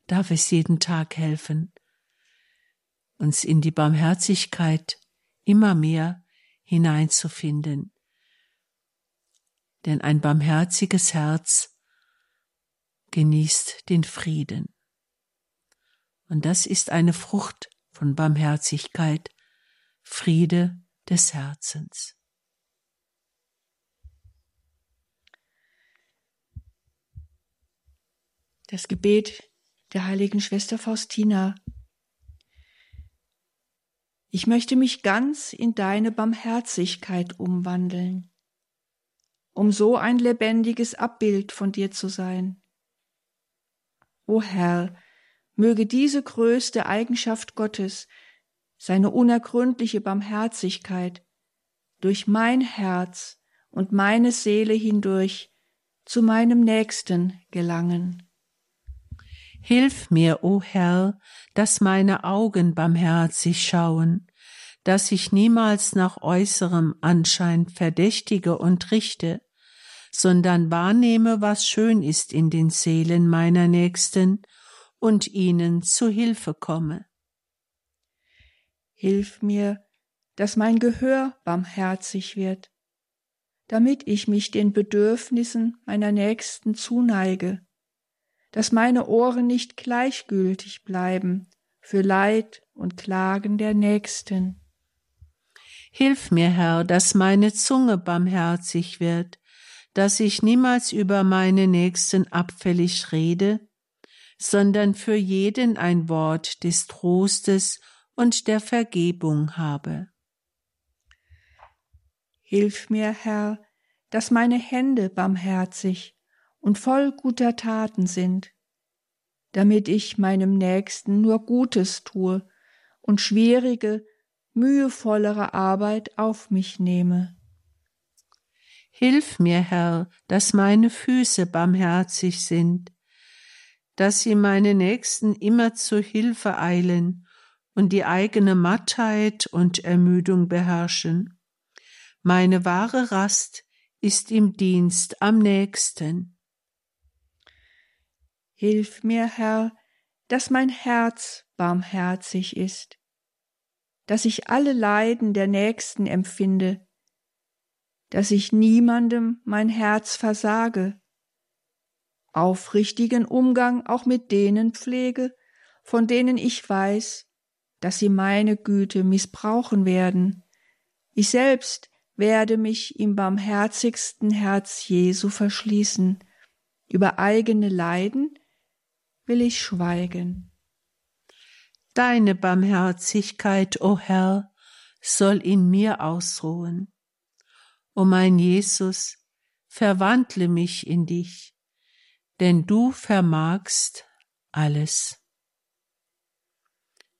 darf 0.07 0.31
es 0.31 0.49
jeden 0.49 0.79
Tag 0.79 1.17
helfen, 1.17 1.73
uns 3.17 3.43
in 3.43 3.61
die 3.61 3.71
Barmherzigkeit 3.71 4.97
immer 5.43 5.75
mehr 5.75 6.23
hineinzufinden. 6.63 7.93
Denn 9.85 10.01
ein 10.01 10.21
barmherziges 10.21 11.13
Herz 11.13 11.75
genießt 13.11 13.89
den 13.89 14.03
Frieden. 14.03 14.73
Und 16.29 16.45
das 16.45 16.65
ist 16.65 16.89
eine 16.91 17.13
Frucht 17.13 17.69
von 17.91 18.15
Barmherzigkeit, 18.15 19.29
Friede 20.01 20.81
des 21.09 21.33
Herzens. 21.33 22.15
Das 28.71 28.87
Gebet 28.87 29.51
der 29.91 30.07
heiligen 30.07 30.39
Schwester 30.39 30.77
Faustina. 30.77 31.55
Ich 34.29 34.47
möchte 34.47 34.77
mich 34.77 35.03
ganz 35.03 35.51
in 35.51 35.75
deine 35.75 36.09
Barmherzigkeit 36.09 37.37
umwandeln, 37.37 38.31
um 39.51 39.73
so 39.73 39.97
ein 39.97 40.19
lebendiges 40.19 40.95
Abbild 40.95 41.51
von 41.51 41.73
dir 41.73 41.91
zu 41.91 42.07
sein. 42.07 42.63
O 44.25 44.41
Herr, 44.41 44.95
möge 45.55 45.85
diese 45.85 46.23
größte 46.23 46.85
Eigenschaft 46.85 47.55
Gottes, 47.55 48.07
seine 48.77 49.11
unergründliche 49.11 49.99
Barmherzigkeit, 49.99 51.25
durch 51.99 52.25
mein 52.25 52.61
Herz 52.61 53.37
und 53.69 53.91
meine 53.91 54.31
Seele 54.31 54.73
hindurch 54.73 55.53
zu 56.05 56.21
meinem 56.21 56.61
Nächsten 56.61 57.37
gelangen. 57.51 58.30
Hilf 59.61 60.09
mir, 60.09 60.43
o 60.43 60.61
Herr, 60.61 61.19
dass 61.53 61.81
meine 61.81 62.23
Augen 62.23 62.73
barmherzig 62.73 63.63
schauen, 63.63 64.27
dass 64.83 65.11
ich 65.11 65.31
niemals 65.31 65.93
nach 65.93 66.21
äußerem 66.21 66.95
Anschein 67.01 67.67
verdächtige 67.67 68.57
und 68.57 68.91
richte, 68.91 69.41
sondern 70.11 70.71
wahrnehme, 70.71 71.41
was 71.41 71.67
schön 71.67 72.01
ist 72.01 72.33
in 72.33 72.49
den 72.49 72.69
Seelen 72.71 73.27
meiner 73.27 73.67
Nächsten 73.67 74.41
und 74.99 75.27
ihnen 75.27 75.83
zu 75.83 76.09
Hilfe 76.09 76.53
komme. 76.53 77.05
Hilf 78.93 79.41
mir, 79.41 79.85
dass 80.35 80.57
mein 80.57 80.79
Gehör 80.79 81.37
barmherzig 81.43 82.35
wird, 82.35 82.71
damit 83.67 84.07
ich 84.07 84.27
mich 84.27 84.51
den 84.51 84.73
Bedürfnissen 84.73 85.77
meiner 85.85 86.11
Nächsten 86.11 86.73
zuneige 86.73 87.61
dass 88.51 88.71
meine 88.71 89.07
Ohren 89.07 89.47
nicht 89.47 89.77
gleichgültig 89.77 90.83
bleiben 90.83 91.49
für 91.79 92.01
Leid 92.01 92.61
und 92.73 92.97
Klagen 92.97 93.57
der 93.57 93.73
Nächsten. 93.73 94.61
Hilf 95.91 96.31
mir, 96.31 96.49
Herr, 96.49 96.83
dass 96.83 97.13
meine 97.15 97.51
Zunge 97.53 97.97
barmherzig 97.97 98.99
wird, 98.99 99.39
dass 99.93 100.19
ich 100.19 100.41
niemals 100.41 100.91
über 100.93 101.23
meine 101.23 101.67
Nächsten 101.67 102.27
abfällig 102.31 103.11
rede, 103.11 103.59
sondern 104.37 104.95
für 104.95 105.15
jeden 105.15 105.77
ein 105.77 106.07
Wort 106.07 106.63
des 106.63 106.87
Trostes 106.87 107.79
und 108.15 108.47
der 108.47 108.59
Vergebung 108.59 109.57
habe. 109.57 110.07
Hilf 112.41 112.89
mir, 112.89 113.11
Herr, 113.11 113.59
dass 114.09 114.31
meine 114.31 114.57
Hände 114.57 115.09
barmherzig 115.09 116.17
und 116.61 116.77
voll 116.77 117.11
guter 117.11 117.55
Taten 117.55 118.07
sind, 118.07 118.51
damit 119.51 119.89
ich 119.89 120.17
meinem 120.17 120.57
Nächsten 120.57 121.21
nur 121.21 121.45
Gutes 121.45 122.03
tue 122.03 122.47
und 123.01 123.19
schwierige, 123.19 124.05
mühevollere 124.53 125.53
Arbeit 125.53 126.17
auf 126.17 126.49
mich 126.49 126.79
nehme. 126.79 127.35
Hilf 128.91 129.39
mir, 129.39 129.59
Herr, 129.59 130.09
dass 130.27 130.53
meine 130.53 130.89
Füße 130.89 131.47
barmherzig 131.47 132.45
sind, 132.45 132.91
dass 133.95 134.21
sie 134.21 134.35
meine 134.35 134.73
Nächsten 134.75 135.33
immer 135.35 135.73
zu 135.73 135.99
Hilfe 135.99 136.57
eilen 136.57 137.27
und 137.73 137.93
die 137.93 138.05
eigene 138.05 138.55
Mattheit 138.55 139.47
und 139.47 139.83
Ermüdung 139.83 140.47
beherrschen. 140.47 141.39
Meine 142.21 142.65
wahre 142.65 143.11
Rast 143.11 143.63
ist 144.01 144.31
im 144.31 144.53
Dienst 144.53 145.21
am 145.21 145.39
nächsten. 145.39 146.30
Hilf 148.61 149.03
mir, 149.03 149.25
Herr, 149.25 149.75
dass 150.27 150.51
mein 150.51 150.69
Herz 150.69 151.45
barmherzig 151.57 152.55
ist, 152.55 152.99
dass 154.05 154.23
ich 154.23 154.49
alle 154.49 154.71
Leiden 154.73 155.33
der 155.33 155.47
Nächsten 155.47 156.05
empfinde, 156.05 156.87
dass 158.11 158.29
ich 158.29 158.51
niemandem 158.51 159.41
mein 159.45 159.67
Herz 159.67 160.15
versage, 160.15 161.01
aufrichtigen 162.33 163.25
Umgang 163.25 163.87
auch 163.87 164.05
mit 164.05 164.31
denen 164.31 164.75
pflege, 164.75 165.35
von 165.81 166.05
denen 166.05 166.37
ich 166.37 166.69
weiß, 166.69 167.25
dass 167.79 167.97
sie 167.97 168.09
meine 168.09 168.57
Güte 168.57 169.03
missbrauchen 169.03 169.87
werden. 169.87 170.43
Ich 171.13 171.29
selbst 171.29 171.89
werde 172.15 172.57
mich 172.57 172.99
im 172.99 173.15
barmherzigsten 173.15 174.29
Herz 174.29 174.87
Jesu 174.87 175.29
verschließen, 175.29 176.23
über 176.87 177.17
eigene 177.17 177.67
Leiden 177.67 178.37
will 179.25 179.41
ich 179.41 179.59
schweigen. 179.59 180.51
Deine 181.93 182.35
Barmherzigkeit, 182.35 183.81
o 183.81 183.93
oh 183.93 183.99
Herr, 183.99 184.51
soll 185.01 185.37
in 185.37 185.69
mir 185.69 186.01
ausruhen. 186.01 186.93
O 187.93 188.05
mein 188.05 188.39
Jesus, 188.39 189.17
verwandle 189.67 190.47
mich 190.47 190.87
in 190.87 191.05
dich, 191.05 191.53
denn 192.39 192.65
du 192.65 192.91
vermagst 192.91 194.05
alles. 194.51 195.17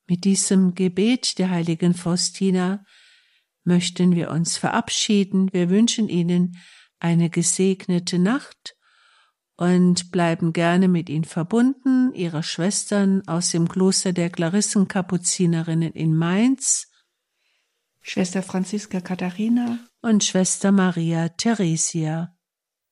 Mit 0.08 0.26
diesem 0.26 0.76
Gebet 0.76 1.38
der 1.38 1.50
heiligen 1.50 1.94
Faustina 1.94 2.86
möchten 3.64 4.16
wir 4.16 4.32
uns 4.32 4.58
verabschieden. 4.58 5.52
Wir 5.54 5.70
wünschen 5.70 6.10
Ihnen 6.10 6.58
eine 7.00 7.30
gesegnete 7.30 8.20
Nacht 8.20 8.76
und 9.62 10.12
bleiben 10.12 10.54
gerne 10.54 10.88
mit 10.88 11.08
ihnen 11.08 11.24
verbunden. 11.24 12.12
Ihre 12.16 12.42
Schwestern 12.42 13.22
aus 13.28 13.52
dem 13.52 13.70
Kloster 13.70 14.12
der 14.12 14.32
Klarissenkapuzinerinnen 14.32 15.94
in 15.94 16.16
Mainz. 16.16 16.88
Schwester 18.02 18.42
Franziska 18.42 19.02
Katharina 19.02 19.78
und 20.02 20.24
Schwester 20.24 20.72
Maria 20.72 21.30
Theresia. 21.30 22.36